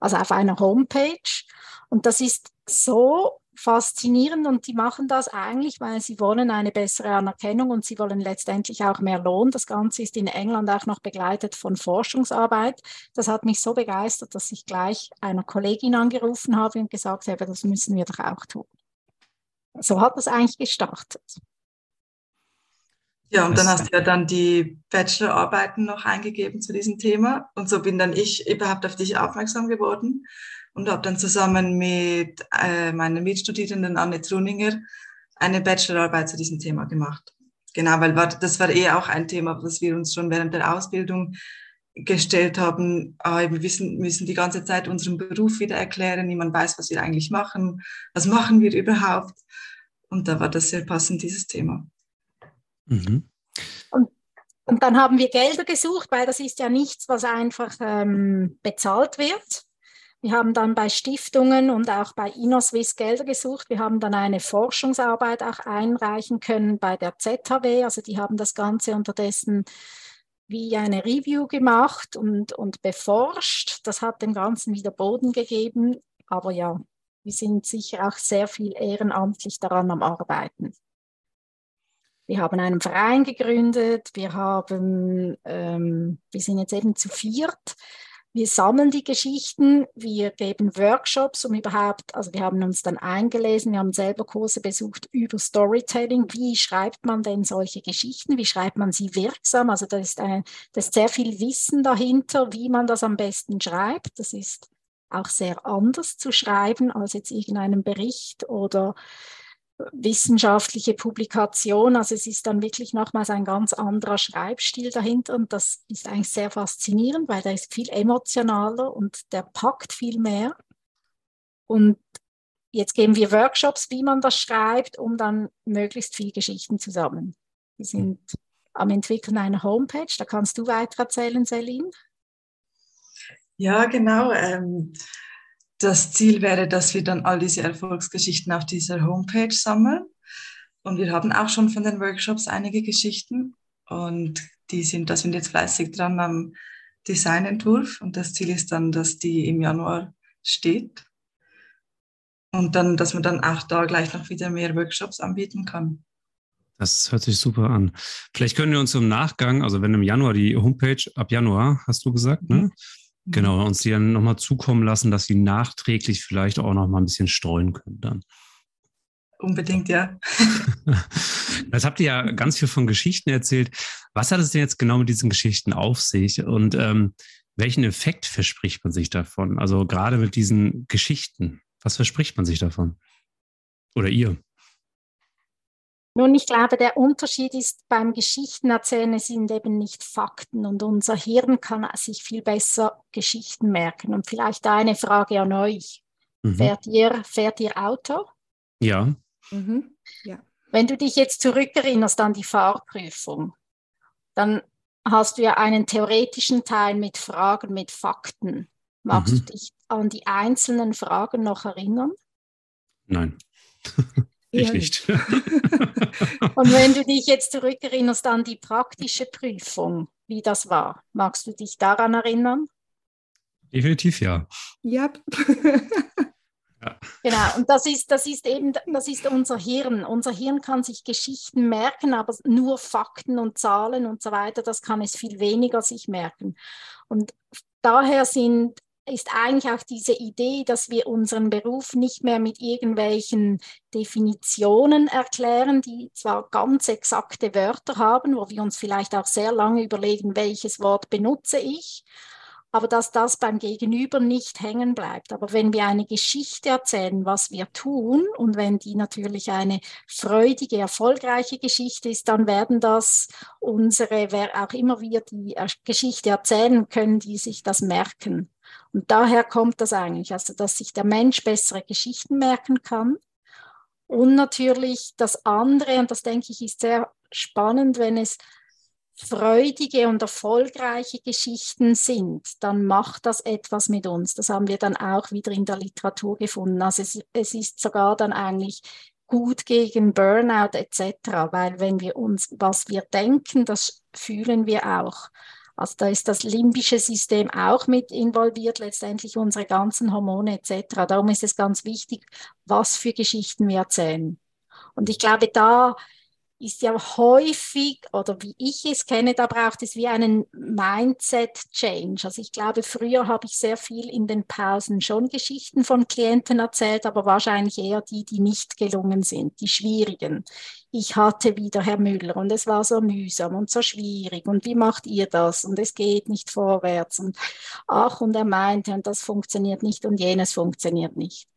also 0.00 0.16
auf 0.16 0.32
einer 0.32 0.58
Homepage. 0.58 1.44
Und 1.88 2.06
das 2.06 2.20
ist 2.20 2.50
so 2.68 3.40
faszinierend 3.58 4.46
und 4.46 4.66
die 4.66 4.74
machen 4.74 5.08
das 5.08 5.28
eigentlich, 5.28 5.80
weil 5.80 6.00
sie 6.00 6.20
wollen 6.20 6.50
eine 6.50 6.72
bessere 6.72 7.10
Anerkennung 7.14 7.70
und 7.70 7.84
sie 7.84 7.98
wollen 7.98 8.20
letztendlich 8.20 8.84
auch 8.84 9.00
mehr 9.00 9.18
Lohn. 9.18 9.50
Das 9.50 9.66
Ganze 9.66 10.02
ist 10.02 10.16
in 10.16 10.26
England 10.26 10.68
auch 10.68 10.86
noch 10.86 11.00
begleitet 11.00 11.54
von 11.54 11.76
Forschungsarbeit. 11.76 12.82
Das 13.14 13.28
hat 13.28 13.44
mich 13.44 13.60
so 13.60 13.74
begeistert, 13.74 14.34
dass 14.34 14.52
ich 14.52 14.66
gleich 14.66 15.10
einer 15.20 15.42
Kollegin 15.42 15.94
angerufen 15.94 16.56
habe 16.56 16.78
und 16.80 16.90
gesagt 16.90 17.28
habe, 17.28 17.46
das 17.46 17.64
müssen 17.64 17.96
wir 17.96 18.04
doch 18.04 18.18
auch 18.18 18.44
tun. 18.46 18.66
So 19.80 20.00
hat 20.00 20.16
das 20.16 20.28
eigentlich 20.28 20.58
gestartet. 20.58 21.40
Ja, 23.28 23.44
und 23.44 23.58
dann 23.58 23.66
hast 23.66 23.86
du 23.86 23.96
ja 23.96 24.02
dann 24.02 24.26
die 24.26 24.78
Bachelorarbeiten 24.90 25.84
noch 25.84 26.04
eingegeben 26.04 26.60
zu 26.60 26.72
diesem 26.72 26.98
Thema. 26.98 27.50
Und 27.54 27.68
so 27.68 27.82
bin 27.82 27.98
dann 27.98 28.12
ich 28.12 28.48
überhaupt 28.48 28.86
auf 28.86 28.94
dich 28.94 29.16
aufmerksam 29.18 29.68
geworden 29.68 30.26
und 30.74 30.88
habe 30.88 31.02
dann 31.02 31.18
zusammen 31.18 31.76
mit 31.76 32.46
äh, 32.62 32.92
meiner 32.92 33.20
Mitstudierenden 33.20 33.96
Anne 33.96 34.20
Truninger 34.20 34.78
eine 35.36 35.60
Bachelorarbeit 35.60 36.28
zu 36.28 36.36
diesem 36.36 36.60
Thema 36.60 36.84
gemacht. 36.84 37.34
Genau, 37.74 38.00
weil 38.00 38.14
war, 38.14 38.28
das 38.28 38.60
war 38.60 38.70
eh 38.70 38.90
auch 38.90 39.08
ein 39.08 39.26
Thema, 39.26 39.60
was 39.62 39.80
wir 39.80 39.96
uns 39.96 40.14
schon 40.14 40.30
während 40.30 40.54
der 40.54 40.74
Ausbildung 40.74 41.34
gestellt 41.96 42.58
haben. 42.58 43.16
Ah, 43.18 43.50
wir 43.50 43.62
wissen, 43.62 43.98
müssen 43.98 44.26
die 44.26 44.34
ganze 44.34 44.64
Zeit 44.64 44.86
unseren 44.86 45.16
Beruf 45.16 45.60
wieder 45.60 45.76
erklären, 45.76 46.26
niemand 46.26 46.52
weiß, 46.52 46.78
was 46.78 46.90
wir 46.90 47.02
eigentlich 47.02 47.30
machen, 47.30 47.82
was 48.12 48.26
machen 48.26 48.60
wir 48.60 48.72
überhaupt. 48.74 49.34
Und 50.08 50.28
da 50.28 50.38
war 50.38 50.50
das 50.50 50.70
sehr 50.70 50.84
passend, 50.84 51.22
dieses 51.22 51.46
Thema. 51.46 51.86
Mhm. 52.84 53.28
Und, 53.90 54.10
und 54.66 54.82
dann 54.82 54.98
haben 54.98 55.18
wir 55.18 55.30
Gelder 55.30 55.64
gesucht, 55.64 56.10
weil 56.10 56.26
das 56.26 56.38
ist 56.38 56.58
ja 56.58 56.68
nichts, 56.68 57.08
was 57.08 57.24
einfach 57.24 57.74
ähm, 57.80 58.58
bezahlt 58.62 59.18
wird. 59.18 59.64
Wir 60.20 60.32
haben 60.32 60.54
dann 60.54 60.74
bei 60.74 60.88
Stiftungen 60.88 61.70
und 61.70 61.88
auch 61.88 62.12
bei 62.12 62.30
InnoSwiss 62.30 62.96
Gelder 62.96 63.24
gesucht. 63.24 63.70
Wir 63.70 63.78
haben 63.78 64.00
dann 64.00 64.14
eine 64.14 64.40
Forschungsarbeit 64.40 65.42
auch 65.42 65.60
einreichen 65.60 66.40
können 66.40 66.78
bei 66.78 66.96
der 66.96 67.16
ZHW. 67.18 67.84
Also 67.84 68.00
die 68.02 68.18
haben 68.18 68.36
das 68.36 68.54
Ganze 68.54 68.94
unterdessen 68.94 69.64
wie 70.48 70.76
eine 70.76 71.04
Review 71.04 71.46
gemacht 71.46 72.16
und, 72.16 72.52
und 72.52 72.82
beforscht. 72.82 73.80
Das 73.84 74.02
hat 74.02 74.22
dem 74.22 74.32
Ganzen 74.32 74.74
wieder 74.74 74.90
Boden 74.90 75.32
gegeben. 75.32 75.96
Aber 76.28 76.50
ja, 76.50 76.80
wir 77.22 77.32
sind 77.32 77.66
sicher 77.66 78.06
auch 78.06 78.16
sehr 78.16 78.46
viel 78.46 78.72
ehrenamtlich 78.76 79.58
daran 79.58 79.90
am 79.90 80.02
Arbeiten. 80.02 80.72
Wir 82.28 82.38
haben 82.38 82.58
einen 82.58 82.80
Verein 82.80 83.22
gegründet, 83.22 84.10
wir, 84.14 84.32
haben, 84.32 85.36
ähm, 85.44 86.18
wir 86.32 86.40
sind 86.40 86.58
jetzt 86.58 86.72
eben 86.72 86.96
zu 86.96 87.08
viert. 87.08 87.76
Wir 88.36 88.46
sammeln 88.46 88.90
die 88.90 89.02
Geschichten, 89.02 89.86
wir 89.94 90.30
geben 90.30 90.76
Workshops, 90.76 91.46
um 91.46 91.54
überhaupt, 91.54 92.14
also 92.14 92.34
wir 92.34 92.42
haben 92.42 92.62
uns 92.62 92.82
dann 92.82 92.98
eingelesen, 92.98 93.72
wir 93.72 93.78
haben 93.78 93.94
selber 93.94 94.26
Kurse 94.26 94.60
besucht 94.60 95.08
über 95.10 95.38
Storytelling. 95.38 96.26
Wie 96.32 96.54
schreibt 96.54 97.06
man 97.06 97.22
denn 97.22 97.44
solche 97.44 97.80
Geschichten? 97.80 98.36
Wie 98.36 98.44
schreibt 98.44 98.76
man 98.76 98.92
sie 98.92 99.14
wirksam? 99.14 99.70
Also 99.70 99.86
da 99.86 99.96
ist, 99.96 100.20
ein, 100.20 100.44
da 100.74 100.80
ist 100.80 100.92
sehr 100.92 101.08
viel 101.08 101.40
Wissen 101.40 101.82
dahinter, 101.82 102.52
wie 102.52 102.68
man 102.68 102.86
das 102.86 103.02
am 103.02 103.16
besten 103.16 103.58
schreibt. 103.58 104.18
Das 104.18 104.34
ist 104.34 104.68
auch 105.08 105.30
sehr 105.30 105.64
anders 105.64 106.18
zu 106.18 106.30
schreiben 106.30 106.90
als 106.90 107.14
jetzt 107.14 107.30
irgendeinen 107.30 107.84
Bericht 107.84 108.46
oder 108.50 108.94
wissenschaftliche 109.92 110.94
Publikation. 110.94 111.96
Also 111.96 112.14
es 112.14 112.26
ist 112.26 112.46
dann 112.46 112.62
wirklich 112.62 112.94
nochmals 112.94 113.30
ein 113.30 113.44
ganz 113.44 113.72
anderer 113.72 114.18
Schreibstil 114.18 114.90
dahinter 114.90 115.34
und 115.34 115.52
das 115.52 115.84
ist 115.88 116.08
eigentlich 116.08 116.30
sehr 116.30 116.50
faszinierend, 116.50 117.28
weil 117.28 117.42
der 117.42 117.54
ist 117.54 117.72
viel 117.72 117.88
emotionaler 117.90 118.94
und 118.94 119.32
der 119.32 119.42
packt 119.42 119.92
viel 119.92 120.18
mehr. 120.18 120.56
Und 121.66 121.98
jetzt 122.72 122.94
geben 122.94 123.16
wir 123.16 123.32
Workshops, 123.32 123.90
wie 123.90 124.02
man 124.02 124.20
das 124.20 124.36
schreibt, 124.36 124.98
um 124.98 125.16
dann 125.16 125.48
möglichst 125.64 126.14
viele 126.16 126.32
Geschichten 126.32 126.78
zu 126.78 126.90
sammeln. 126.90 127.34
Wir 127.76 127.86
sind 127.86 128.20
am 128.72 128.90
Entwickeln 128.90 129.38
einer 129.38 129.62
Homepage, 129.62 130.12
da 130.18 130.24
kannst 130.24 130.58
du 130.58 130.66
weiter 130.66 131.02
erzählen, 131.02 131.44
Celine. 131.44 131.90
Ja, 133.56 133.86
genau. 133.86 134.32
Ähm, 134.32 134.92
das 135.78 136.12
Ziel 136.12 136.42
wäre, 136.42 136.68
dass 136.68 136.94
wir 136.94 137.04
dann 137.04 137.24
all 137.24 137.38
diese 137.38 137.62
Erfolgsgeschichten 137.62 138.52
auf 138.52 138.64
dieser 138.64 139.02
Homepage 139.02 139.52
sammeln. 139.52 140.04
Und 140.82 140.98
wir 140.98 141.12
haben 141.12 141.32
auch 141.32 141.48
schon 141.48 141.68
von 141.68 141.82
den 141.82 142.00
Workshops 142.00 142.48
einige 142.48 142.82
Geschichten. 142.82 143.54
Und 143.88 144.46
die 144.70 144.84
sind, 144.84 145.10
da 145.10 145.16
sind 145.16 145.34
jetzt 145.34 145.48
fleißig 145.48 145.92
dran 145.92 146.18
am 146.20 146.54
Designentwurf. 147.08 148.00
Und 148.00 148.16
das 148.16 148.32
Ziel 148.32 148.50
ist 148.50 148.72
dann, 148.72 148.92
dass 148.92 149.18
die 149.18 149.48
im 149.48 149.60
Januar 149.60 150.14
steht. 150.42 151.04
Und 152.52 152.74
dann, 152.74 152.96
dass 152.96 153.12
man 153.12 153.22
dann 153.22 153.40
auch 153.40 153.64
da 153.64 153.84
gleich 153.84 154.14
noch 154.14 154.30
wieder 154.30 154.48
mehr 154.48 154.74
Workshops 154.74 155.20
anbieten 155.20 155.64
kann. 155.64 156.04
Das 156.78 157.10
hört 157.10 157.22
sich 157.22 157.38
super 157.38 157.70
an. 157.70 157.92
Vielleicht 158.34 158.56
können 158.56 158.72
wir 158.72 158.80
uns 158.80 158.94
im 158.94 159.08
Nachgang, 159.08 159.62
also 159.62 159.80
wenn 159.82 159.94
im 159.94 160.02
Januar 160.02 160.34
die 160.34 160.56
Homepage, 160.56 161.02
ab 161.14 161.32
Januar 161.32 161.82
hast 161.86 162.04
du 162.04 162.12
gesagt, 162.12 162.48
ne? 162.48 162.70
Genau, 163.26 163.64
uns 163.64 163.80
die 163.80 163.90
dann 163.90 164.12
nochmal 164.12 164.36
zukommen 164.36 164.84
lassen, 164.84 165.10
dass 165.10 165.26
sie 165.26 165.34
nachträglich 165.34 166.24
vielleicht 166.24 166.58
auch 166.58 166.72
nochmal 166.74 167.02
ein 167.02 167.06
bisschen 167.06 167.26
streuen 167.26 167.72
können 167.72 168.00
dann. 168.00 168.22
Unbedingt, 169.38 169.88
ja. 169.88 170.18
Jetzt 171.72 171.84
habt 171.84 172.00
ihr 172.00 172.06
ja 172.06 172.22
ganz 172.30 172.58
viel 172.58 172.68
von 172.68 172.86
Geschichten 172.86 173.30
erzählt. 173.30 173.70
Was 174.14 174.30
hat 174.30 174.40
es 174.40 174.50
denn 174.50 174.62
jetzt 174.62 174.78
genau 174.78 174.98
mit 174.98 175.08
diesen 175.08 175.28
Geschichten 175.28 175.72
auf 175.72 176.00
sich 176.00 176.42
und 176.42 176.74
ähm, 176.74 177.14
welchen 177.56 177.84
Effekt 177.84 178.24
verspricht 178.24 178.84
man 178.84 178.92
sich 178.92 179.10
davon? 179.10 179.58
Also 179.58 179.86
gerade 179.86 180.16
mit 180.16 180.36
diesen 180.36 180.86
Geschichten, 180.88 181.60
was 181.82 181.96
verspricht 181.96 182.36
man 182.36 182.46
sich 182.46 182.58
davon? 182.58 182.96
Oder 183.94 184.08
ihr? 184.08 184.38
Nun, 186.16 186.34
ich 186.34 186.46
glaube, 186.46 186.78
der 186.78 186.96
Unterschied 186.96 187.52
ist 187.52 187.86
beim 187.90 188.14
Geschichtenerzählen, 188.14 189.12
es 189.12 189.26
sind 189.26 189.50
eben 189.50 189.76
nicht 189.76 190.02
Fakten 190.02 190.64
und 190.64 190.82
unser 190.82 191.14
Hirn 191.14 191.60
kann 191.60 191.86
sich 191.92 192.22
viel 192.22 192.40
besser 192.40 193.04
Geschichten 193.12 193.70
merken. 193.70 194.14
Und 194.14 194.26
vielleicht 194.26 194.64
da 194.64 194.78
eine 194.78 194.94
Frage 194.94 195.42
an 195.42 195.52
euch. 195.52 196.02
Mhm. 196.40 196.54
Fährt, 196.54 196.86
ihr, 196.86 197.22
fährt 197.22 197.60
ihr 197.60 197.76
Auto? 197.76 198.24
Ja. 198.80 199.14
Mhm. 199.50 199.94
ja. 200.24 200.38
Wenn 200.70 200.86
du 200.86 200.96
dich 200.96 201.16
jetzt 201.16 201.42
zurückerinnerst 201.42 202.18
an 202.22 202.32
die 202.32 202.44
Fahrprüfung, 202.44 203.52
dann 204.32 204.62
hast 205.04 205.36
du 205.36 205.42
ja 205.42 205.58
einen 205.58 205.84
theoretischen 205.84 206.64
Teil 206.64 206.94
mit 206.94 207.18
Fragen, 207.18 207.74
mit 207.74 207.90
Fakten. 207.90 208.70
Magst 209.02 209.34
mhm. 209.34 209.38
du 209.40 209.52
dich 209.52 209.74
an 209.88 210.08
die 210.08 210.26
einzelnen 210.26 210.94
Fragen 210.94 211.42
noch 211.42 211.66
erinnern? 211.66 212.12
Nein. 213.04 213.36
Ich 214.60 214.72
nicht. 214.72 215.08
Und 216.54 216.72
wenn 216.72 216.94
du 216.94 217.04
dich 217.04 217.26
jetzt 217.26 217.52
zurückerinnerst 217.52 218.26
an 218.26 218.44
die 218.44 218.56
praktische 218.56 219.26
Prüfung, 219.26 220.08
wie 220.26 220.42
das 220.42 220.68
war, 220.68 221.02
magst 221.12 221.46
du 221.46 221.52
dich 221.52 221.78
daran 221.78 222.14
erinnern? 222.14 222.66
Definitiv 223.72 224.20
ja. 224.20 224.46
Ja. 224.82 225.10
ja. 226.82 226.98
Genau, 227.22 227.56
und 227.56 227.68
das 227.68 227.86
ist, 227.86 228.10
das 228.10 228.26
ist 228.26 228.46
eben, 228.46 228.72
das 228.72 229.08
ist 229.08 229.26
unser 229.26 229.58
Hirn. 229.58 230.04
Unser 230.04 230.32
Hirn 230.32 230.60
kann 230.60 230.82
sich 230.82 231.04
Geschichten 231.04 231.68
merken, 231.68 232.14
aber 232.14 232.34
nur 232.44 232.78
Fakten 232.78 233.38
und 233.38 233.58
Zahlen 233.58 234.06
und 234.06 234.22
so 234.22 234.30
weiter, 234.30 234.62
das 234.62 234.82
kann 234.82 235.02
es 235.02 235.16
viel 235.16 235.38
weniger 235.40 235.82
sich 235.82 236.08
merken. 236.08 236.56
Und 237.08 237.34
daher 237.82 238.24
sind 238.24 238.78
ist 239.06 239.30
eigentlich 239.34 239.72
auch 239.72 239.82
diese 239.82 240.12
Idee, 240.12 240.64
dass 240.64 240.90
wir 240.90 241.06
unseren 241.06 241.48
Beruf 241.48 241.94
nicht 241.94 242.24
mehr 242.24 242.40
mit 242.40 242.60
irgendwelchen 242.60 243.60
Definitionen 243.94 245.06
erklären, 245.08 245.80
die 245.80 246.10
zwar 246.12 246.48
ganz 246.50 246.88
exakte 246.88 247.54
Wörter 247.54 247.96
haben, 247.96 248.36
wo 248.36 248.48
wir 248.50 248.62
uns 248.62 248.76
vielleicht 248.76 249.14
auch 249.14 249.26
sehr 249.26 249.52
lange 249.52 249.84
überlegen, 249.84 250.34
welches 250.34 250.80
Wort 250.80 251.08
benutze 251.08 251.58
ich, 251.58 252.04
aber 252.72 252.88
dass 252.88 253.10
das 253.10 253.36
beim 253.36 253.58
Gegenüber 253.58 254.20
nicht 254.20 254.60
hängen 254.60 254.94
bleibt. 254.94 255.32
Aber 255.32 255.52
wenn 255.52 255.72
wir 255.72 255.86
eine 255.86 256.04
Geschichte 256.04 256.68
erzählen, 256.68 257.24
was 257.24 257.50
wir 257.50 257.72
tun, 257.72 258.26
und 258.36 258.56
wenn 258.56 258.78
die 258.78 258.96
natürlich 258.96 259.50
eine 259.50 259.80
freudige, 260.06 260.78
erfolgreiche 260.78 261.58
Geschichte 261.58 262.08
ist, 262.08 262.28
dann 262.28 262.46
werden 262.46 262.80
das 262.80 263.28
unsere, 263.60 264.30
wer 264.32 264.62
auch 264.62 264.74
immer 264.74 265.00
wir 265.00 265.20
die 265.22 265.56
Geschichte 265.84 266.30
erzählen, 266.30 266.88
können 266.88 267.20
die 267.20 267.38
sich 267.38 267.62
das 267.62 267.80
merken. 267.80 268.50
Und 268.92 269.10
daher 269.10 269.44
kommt 269.44 269.80
das 269.80 269.92
eigentlich, 269.92 270.32
also 270.32 270.54
dass 270.54 270.78
sich 270.78 270.92
der 270.92 271.04
Mensch 271.04 271.44
bessere 271.44 271.82
Geschichten 271.82 272.38
merken 272.38 272.82
kann. 272.82 273.16
Und 274.06 274.34
natürlich 274.34 275.14
das 275.16 275.44
andere, 275.44 275.98
und 275.98 276.10
das 276.10 276.22
denke 276.22 276.52
ich 276.52 276.62
ist 276.62 276.80
sehr 276.80 277.10
spannend, 277.32 277.98
wenn 277.98 278.16
es 278.16 278.38
freudige 279.16 280.08
und 280.08 280.22
erfolgreiche 280.22 281.20
Geschichten 281.20 281.94
sind, 281.94 282.62
dann 282.62 282.84
macht 282.84 283.26
das 283.26 283.40
etwas 283.40 283.88
mit 283.88 284.06
uns. 284.06 284.34
Das 284.34 284.50
haben 284.50 284.68
wir 284.68 284.76
dann 284.76 284.96
auch 284.96 285.32
wieder 285.32 285.52
in 285.52 285.64
der 285.64 285.78
Literatur 285.78 286.36
gefunden. 286.36 286.82
Also 286.82 287.02
es, 287.02 287.18
es 287.32 287.54
ist 287.54 287.80
sogar 287.80 288.16
dann 288.16 288.32
eigentlich 288.32 288.82
gut 289.26 289.66
gegen 289.66 290.12
Burnout 290.12 290.76
etc., 290.76 291.50
weil 291.50 291.80
wenn 291.80 292.00
wir 292.00 292.16
uns, 292.16 292.54
was 292.58 292.88
wir 292.88 293.02
denken, 293.12 293.64
das 293.64 294.02
fühlen 294.14 294.66
wir 294.66 294.86
auch. 294.86 295.30
Also 295.76 295.94
da 295.98 296.08
ist 296.08 296.26
das 296.28 296.42
limbische 296.42 296.98
System 296.98 297.50
auch 297.50 297.86
mit 297.86 298.10
involviert, 298.10 298.78
letztendlich 298.78 299.36
unsere 299.36 299.66
ganzen 299.66 300.12
Hormone 300.12 300.58
etc. 300.58 301.06
Darum 301.06 301.28
ist 301.28 301.44
es 301.44 301.54
ganz 301.54 301.84
wichtig, 301.84 302.26
was 302.64 302.96
für 302.96 303.12
Geschichten 303.12 303.68
wir 303.68 303.78
erzählen. 303.78 304.38
Und 304.94 305.10
ich 305.10 305.18
glaube, 305.18 305.48
da 305.48 305.94
ist 306.58 306.82
ja 306.82 306.94
häufig, 307.16 308.00
oder 308.12 308.36
wie 308.40 308.54
ich 308.58 308.84
es 308.86 309.04
kenne, 309.06 309.34
da 309.34 309.46
braucht 309.46 309.82
es 309.82 309.94
wie 309.94 310.06
einen 310.06 310.46
Mindset-Change. 310.52 312.26
Also 312.26 312.40
ich 312.40 312.52
glaube, 312.52 312.82
früher 312.82 313.26
habe 313.26 313.46
ich 313.46 313.58
sehr 313.58 313.76
viel 313.76 314.08
in 314.08 314.26
den 314.26 314.46
Pausen 314.46 315.00
schon 315.00 315.28
Geschichten 315.28 315.84
von 315.84 316.08
Klienten 316.08 316.58
erzählt, 316.58 317.04
aber 317.04 317.26
wahrscheinlich 317.26 317.78
eher 317.78 318.00
die, 318.00 318.24
die 318.24 318.40
nicht 318.40 318.76
gelungen 318.78 319.22
sind, 319.22 319.60
die 319.60 319.68
schwierigen. 319.68 320.44
Ich 320.90 321.16
hatte 321.16 321.56
wieder 321.56 321.82
Herr 321.82 321.98
Müller 321.98 322.36
und 322.36 322.50
es 322.50 322.66
war 322.66 322.84
so 322.84 323.00
mühsam 323.00 323.54
und 323.54 323.68
so 323.70 323.82
schwierig 323.82 324.46
und 324.46 324.64
wie 324.64 324.74
macht 324.74 325.06
ihr 325.06 325.26
das 325.26 325.64
und 325.64 325.78
es 325.78 325.94
geht 325.94 326.28
nicht 326.28 326.50
vorwärts 326.50 327.18
und 327.18 327.36
ach 327.86 328.20
und 328.22 328.34
er 328.34 328.44
meinte 328.46 328.92
und 328.94 329.06
das 329.06 329.20
funktioniert 329.20 329.82
nicht 329.82 330.06
und 330.06 330.18
jenes 330.18 330.54
funktioniert 330.54 331.16
nicht. 331.16 331.48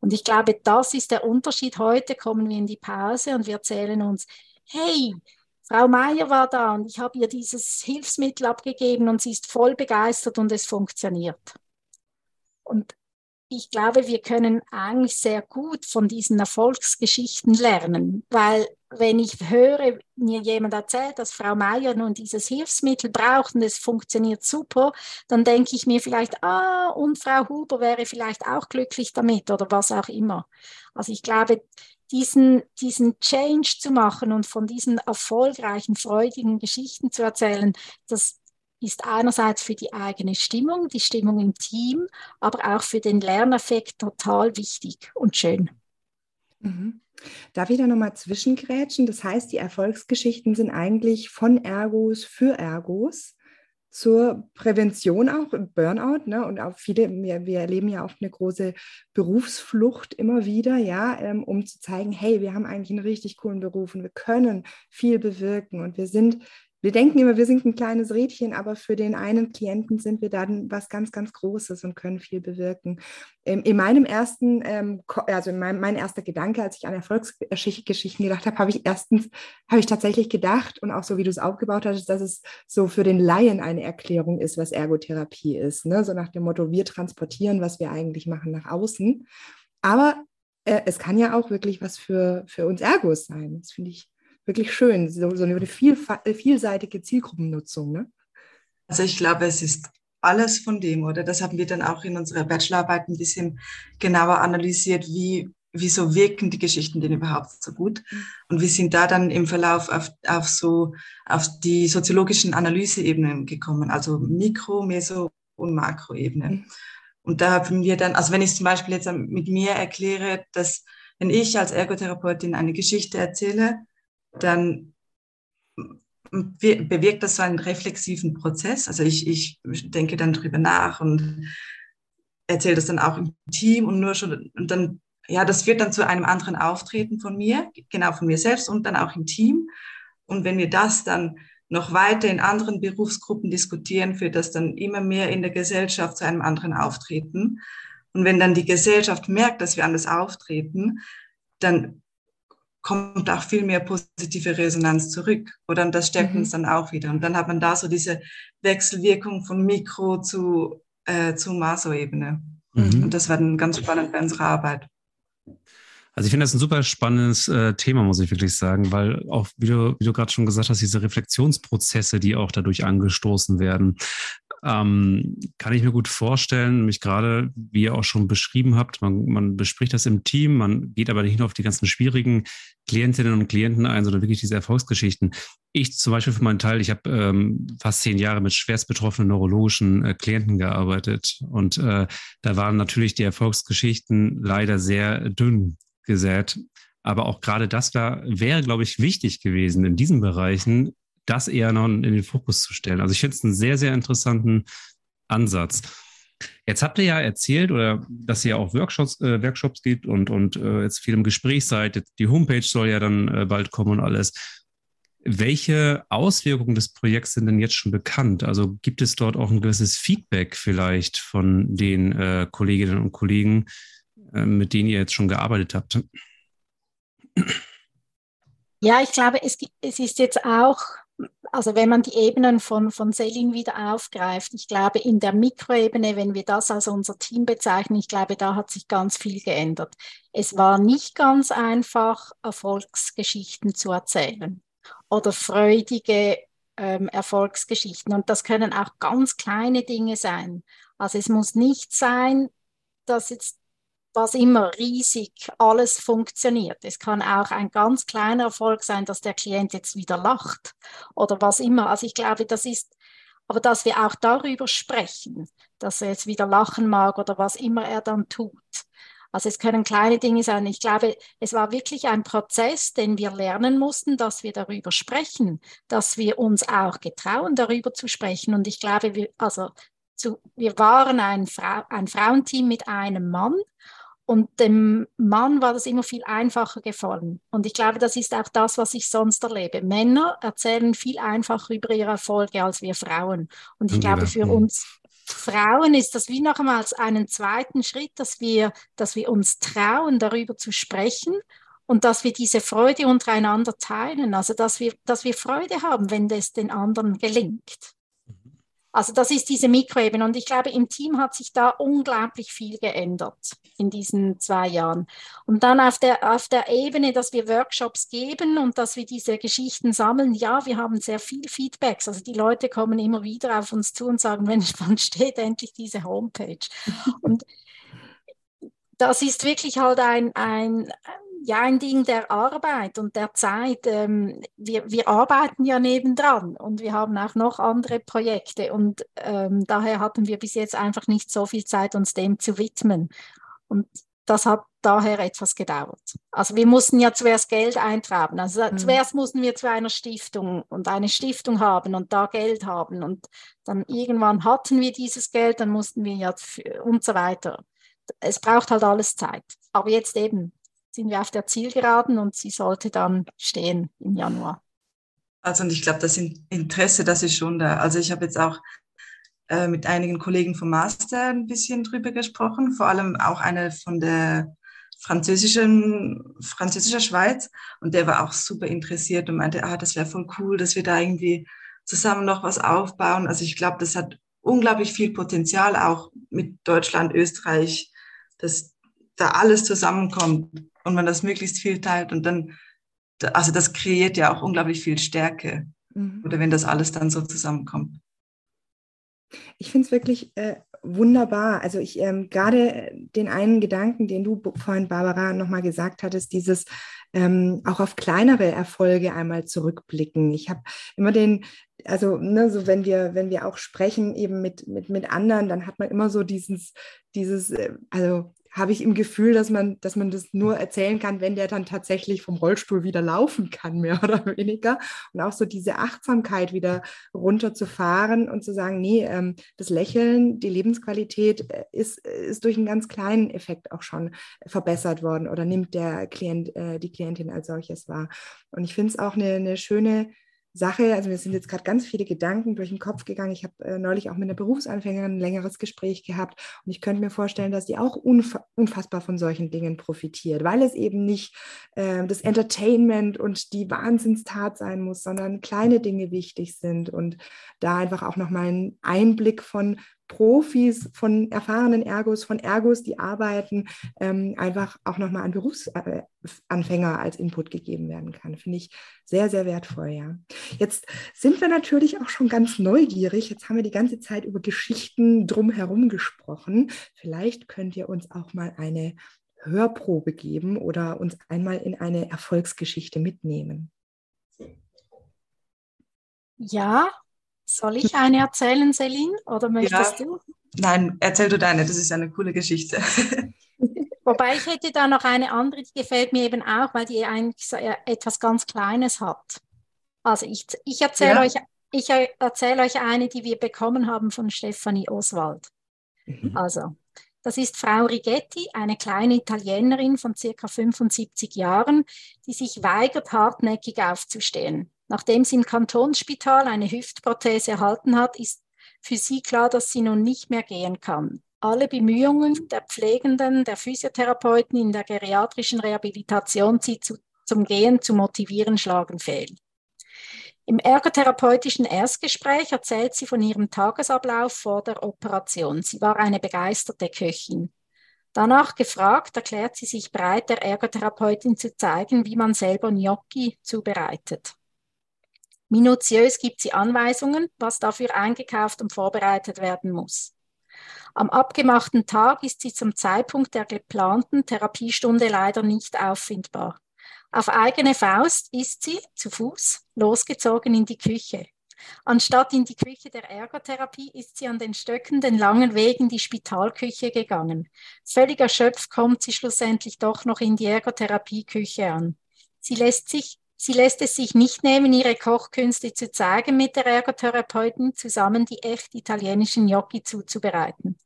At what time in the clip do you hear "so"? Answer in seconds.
81.04-81.16, 82.66-82.86, 86.04-86.14, 95.08-95.34, 95.34-95.44, 107.62-107.72, 110.48-110.94, 127.36-127.42, 157.76-157.88, 341.30-341.46, 357.02-357.14, 397.10-397.22, 412.50-412.66, 416.08-416.22, 425.32-425.44, 497.46-497.56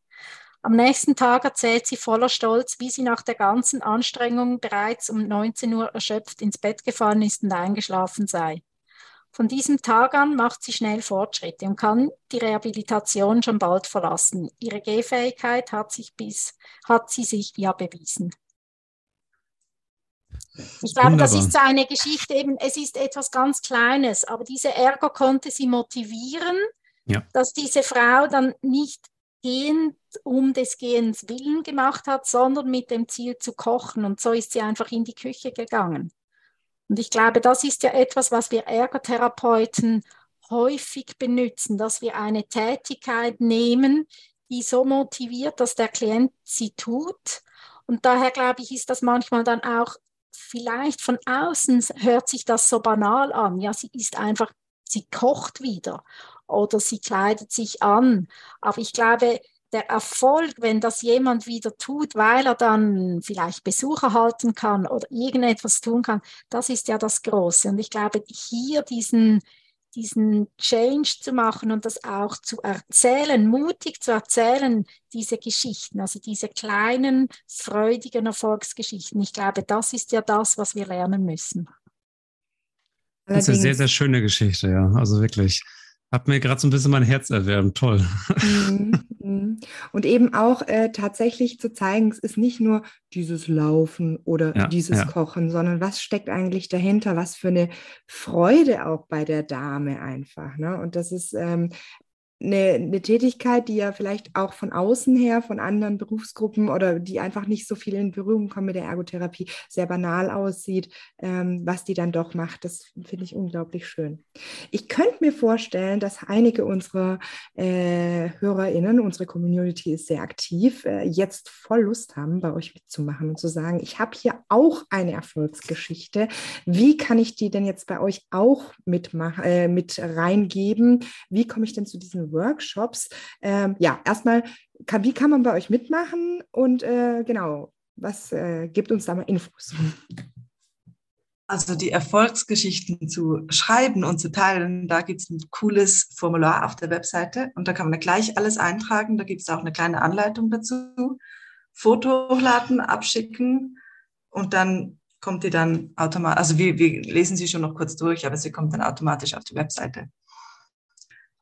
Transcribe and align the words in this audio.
Am 0.63 0.77
nächsten 0.77 1.17
Tag 1.17 1.45
erzählt 1.45 1.89
sie 1.89 1.97
voller 1.97 2.29
Stolz, 2.29 2.77
wie 2.79 2.91
sie 2.91 3.03
nach 3.03 3.23
der 3.23 3.35
ganzen 3.35 3.83
Anstrengung 3.83 4.61
bereits 4.61 5.11
um 5.11 5.27
19 5.27 5.75
Uhr 5.75 5.89
erschöpft 5.89 6.41
ins 6.43 6.57
Bett 6.57 6.85
gefallen 6.85 7.23
ist 7.23 7.43
und 7.43 7.51
eingeschlafen 7.51 8.29
sei. 8.29 8.63
Von 9.33 9.49
diesem 9.49 9.83
Tag 9.83 10.15
an 10.15 10.37
macht 10.37 10.63
sie 10.63 10.73
schnell 10.73 11.03
Fortschritte 11.03 11.67
und 11.67 11.75
kann 11.75 12.09
die 12.31 12.39
Rehabilitation 12.39 13.43
schon 13.43 13.59
bald 13.59 13.89
verlassen. 13.89 14.49
Ihre 14.61 14.81
Gehfähigkeit 14.81 15.73
hat 15.73 15.91
sich 15.91 16.15
bis, 16.15 16.55
hat 16.85 17.11
sie 17.11 17.25
sich 17.25 17.53
ja 17.57 17.73
bewiesen. 17.73 18.31
Ich 20.83 20.95
glaube, 20.95 21.17
das 21.17 21.35
ist 21.35 21.53
so 21.53 21.59
eine 21.59 21.87
Geschichte 21.87 22.35
eben, 22.35 22.57
es 22.59 22.77
ist 22.77 22.97
etwas 22.97 23.31
ganz 23.31 23.61
Kleines, 23.61 24.25
aber 24.25 24.45
diese 24.45 24.73
Ärger 24.75 25.11
konnte 25.11 25.51
sie 25.51 25.67
motivieren, 25.67 26.57
ja. 27.07 27.23
dass 27.33 27.53
diese 27.53 27.83
Frau 27.83 28.27
dann 28.29 28.55
nicht 28.63 29.05
gehend 29.43 29.97
um 30.23 30.55
des 30.55 30.79
Gehens 30.79 31.29
willen 31.29 31.63
gemacht 31.63 32.07
hat, 32.07 32.27
sondern 32.27 32.71
mit 32.71 32.91
dem 32.91 33.09
Ziel 33.09 33.37
zu 33.39 33.53
kochen. 33.53 34.05
Und 34.05 34.21
so 34.21 34.33
ist 34.33 34.53
sie 34.53 34.63
einfach 34.63 34.91
in 34.91 35.05
die 35.05 35.15
Küche 35.15 35.53
gegangen. 35.53 36.13
Und 36.89 36.99
ich 36.99 37.11
glaube, 37.11 37.41
das 37.41 37.65
ist 37.65 37.83
ja 37.83 37.91
etwas, 37.91 38.31
was 38.31 38.51
wir 38.51 38.63
Ergotherapeuten 38.63 40.03
häufig 40.51 41.19
benutzen, 41.19 41.79
dass 41.79 42.01
wir 42.01 42.17
eine 42.17 42.45
Tätigkeit 42.45 43.41
nehmen, 43.41 44.07
die 44.51 44.63
so 44.63 44.85
motiviert, 44.85 45.61
dass 45.61 45.75
der 45.75 45.89
Klient 45.89 46.33
sie 46.43 46.71
tut. 46.71 47.43
Und 47.87 48.05
daher 48.05 48.31
glaube 48.31 48.63
ich, 48.63 48.73
ist 48.73 48.89
das 48.89 49.03
manchmal 49.03 49.45
dann 49.45 49.63
auch 49.63 49.97
vielleicht 50.37 51.01
von 51.01 51.19
außen 51.27 51.83
hört 51.97 52.29
sich 52.29 52.45
das 52.45 52.69
so 52.69 52.81
banal 52.81 53.33
an. 53.33 53.61
Ja, 53.61 53.73
sie 53.73 53.91
ist 53.93 54.19
einfach, 54.19 54.53
sie 54.85 55.07
kocht 55.11 55.61
wieder 55.61 56.05
oder 56.47 56.81
sie 56.81 56.99
kleidet 56.99 57.53
sich 57.53 57.83
an. 57.83 58.29
Aber 58.61 58.79
ich 58.79 58.93
glaube, 58.93 59.41
der 59.75 59.91
Erfolg, 59.91 60.55
wenn 60.59 60.81
das 60.81 61.03
jemand 61.03 61.47
wieder 61.47 61.77
tut, 61.77 62.15
weil 62.15 62.47
er 62.47 62.55
dann 62.55 63.21
vielleicht 63.23 63.65
Besucher 63.65 64.13
halten 64.13 64.55
kann 64.55 64.87
oder 64.87 65.07
irgendetwas 65.11 65.81
tun 65.81 66.03
kann, 66.03 66.21
das 66.49 66.69
ist 66.69 66.87
ja 66.89 66.97
das 66.97 67.23
Große. 67.23 67.71
Und 67.71 67.79
ich 67.79 67.91
glaube, 67.91 68.23
hier 68.29 68.83
diesen, 68.83 69.43
diesen 69.95 70.49
Change 70.59 71.17
zu 71.21 71.33
machen 71.33 71.71
und 71.73 71.85
das 71.85 72.03
auch 72.05 72.37
zu 72.39 72.61
erzählen, 72.63 73.47
mutig 73.47 74.01
zu 74.01 74.13
erzählen, 74.13 74.85
diese 75.13 75.39
Geschichten, 75.39 76.01
also 76.01 76.19
diese 76.19 76.49
kleinen, 76.49 77.29
freudigen 77.47 78.27
Erfolgsgeschichten. 78.27 79.21
Ich 79.21 79.33
glaube, 79.33 79.63
das 79.63 79.93
ist 79.93 80.13
ja 80.13 80.21
das, 80.21 80.59
was 80.59 80.75
wir 80.75 80.87
lernen 80.87 81.25
müssen. 81.25 81.69
Das 83.27 83.45
ist 83.45 83.49
eine 83.49 83.59
sehr, 83.59 83.75
sehr 83.75 83.89
schöne 83.89 84.21
Geschichte, 84.21 84.69
ja. 84.69 84.93
Also 84.95 85.21
wirklich. 85.21 85.63
Hat 86.13 86.29
mir 86.29 86.39
gerade 86.41 86.61
so 86.61 86.69
ein 86.69 86.71
bisschen 86.71 86.91
mein 86.91 87.03
Herz 87.03 87.31
erwärmt. 87.31 87.77
Toll. 87.77 88.07
Mhm. 88.43 88.93
Und 89.93 90.05
eben 90.05 90.35
auch 90.35 90.63
äh, 90.63 90.91
tatsächlich 90.93 91.59
zu 91.59 91.73
zeigen, 91.73 92.11
es 92.11 92.19
ist 92.19 92.37
nicht 92.37 92.61
nur 92.61 92.83
dieses 93.15 93.49
Laufen 93.49 94.19
oder 94.25 94.55
ja, 94.57 94.67
dieses 94.67 94.99
ja. 94.99 95.05
Kochen, 95.07 95.51
sondern 95.51 95.81
was 95.81 96.03
steckt 96.03 96.29
eigentlich 96.29 96.69
dahinter? 96.69 97.17
Was 97.17 97.35
für 97.35 97.49
eine 97.49 97.71
Freude 98.07 98.87
auch 98.87 99.07
bei 99.07 99.25
der 99.25 99.43
Dame 99.43 100.01
einfach. 100.01 100.57
Ne? 100.59 100.79
Und 100.79 100.97
das 100.97 101.13
ist 101.13 101.33
ähm, 101.33 101.71
eine, 102.45 102.75
eine, 102.75 103.03
Tätigkeit, 103.03 103.69
die 103.69 103.77
ja 103.77 103.93
vielleicht 103.93 104.35
auch 104.35 104.53
von 104.53 104.73
außen 104.73 105.17
her, 105.17 105.43
von 105.43 105.59
anderen 105.59 105.99
Berufsgruppen 105.99 106.69
oder 106.69 106.99
die 106.99 107.21
einfach 107.21 107.47
nicht 107.47 107.67
so 107.67 107.75
viel 107.75 107.95
in 107.95 108.11
Berührung 108.11 108.49
kommen 108.49 108.67
mit 108.67 108.77
der 108.77 108.85
Ergotherapie, 108.85 109.49
sehr 109.69 109.87
banal 109.87 110.31
aussieht, 110.31 110.89
ähm, 111.19 111.63
was 111.65 111.85
die 111.85 111.95
dann 111.95 112.13
doch 112.13 112.35
macht. 112.35 112.65
Das 112.65 112.93
finde 113.05 113.25
ich 113.25 113.35
unglaublich 113.35 113.89
schön. 113.89 114.25
Ich 114.71 114.89
könnte 114.89 115.17
mir 115.21 115.33
vorstellen, 115.33 116.01
dass 116.01 116.25
einige 116.27 116.65
unserer 116.65 117.19
äh, 117.55 118.31
HörerInnen, 118.39 119.01
unsere 119.01 119.27
Community 119.27 119.95
ist 119.95 120.07
sehr 120.07 120.23
aktiv, 120.23 120.85
äh, 120.85 121.05
jetzt 121.05 121.49
voll 121.49 121.83
Lust 121.83 122.17
haben, 122.17 122.41
bei 122.41 122.53
euch 122.53 122.75
mitzumachen 122.75 123.31
und 123.31 123.39
zu 123.39 123.49
sagen, 123.49 123.81
ich 123.81 123.99
habe 123.99 124.17
hier 124.17 124.41
auch 124.49 124.83
eine 124.91 125.13
Erfolgsgeschichte. 125.13 126.29
Wie 126.67 126.97
kann 126.97 127.19
ich 127.19 127.37
die 127.37 127.51
denn 127.51 127.65
jetzt 127.65 127.87
bei 127.87 128.01
euch 128.01 128.27
auch 128.31 128.75
mitmachen, 128.85 129.45
äh, 129.45 129.69
mit 129.69 129.99
reingeben? 129.99 131.05
Wie 131.31 131.47
komme 131.47 131.65
ich 131.65 131.73
denn 131.73 131.87
zu 131.87 131.99
diesen 131.99 132.34
Workshops. 132.35 133.09
Ähm, 133.41 133.77
ja, 133.79 134.01
erstmal, 134.05 134.45
wie 135.01 135.15
kann 135.15 135.31
man 135.31 135.43
bei 135.43 135.55
euch 135.55 135.71
mitmachen 135.71 136.43
und 136.51 136.83
äh, 136.83 137.25
genau, 137.25 137.73
was 137.97 138.33
äh, 138.33 138.69
gibt 138.69 138.93
uns 138.93 139.07
da 139.07 139.15
mal 139.15 139.23
Infos? 139.23 139.75
Also 141.47 141.75
die 141.75 141.91
Erfolgsgeschichten 141.91 143.09
zu 143.09 143.47
schreiben 143.51 144.03
und 144.05 144.19
zu 144.19 144.33
teilen, 144.33 144.89
da 144.89 145.03
gibt 145.03 145.21
es 145.21 145.31
ein 145.31 145.39
cooles 145.51 146.15
Formular 146.17 146.65
auf 146.65 146.75
der 146.75 146.91
Webseite 146.91 147.53
und 147.55 147.69
da 147.69 147.75
kann 147.75 147.91
man 147.91 148.01
gleich 148.01 148.39
alles 148.39 148.57
eintragen. 148.57 149.19
Da 149.19 149.25
gibt 149.25 149.43
es 149.43 149.49
auch 149.49 149.61
eine 149.61 149.73
kleine 149.73 150.01
Anleitung 150.01 150.51
dazu. 150.51 151.19
Foto 151.75 152.29
hochladen, 152.31 152.81
abschicken 152.81 153.79
und 154.31 154.55
dann 154.55 155.01
kommt 155.21 155.43
die 155.43 155.51
dann 155.51 155.91
automatisch, 155.97 156.39
also 156.39 156.59
wir, 156.59 156.79
wir 156.79 157.03
lesen 157.03 157.37
sie 157.37 157.49
schon 157.49 157.63
noch 157.63 157.75
kurz 157.75 157.97
durch, 157.97 158.27
aber 158.27 158.37
sie 158.37 158.53
kommt 158.53 158.73
dann 158.73 158.83
automatisch 158.83 159.35
auf 159.35 159.45
die 159.45 159.55
Webseite. 159.55 160.09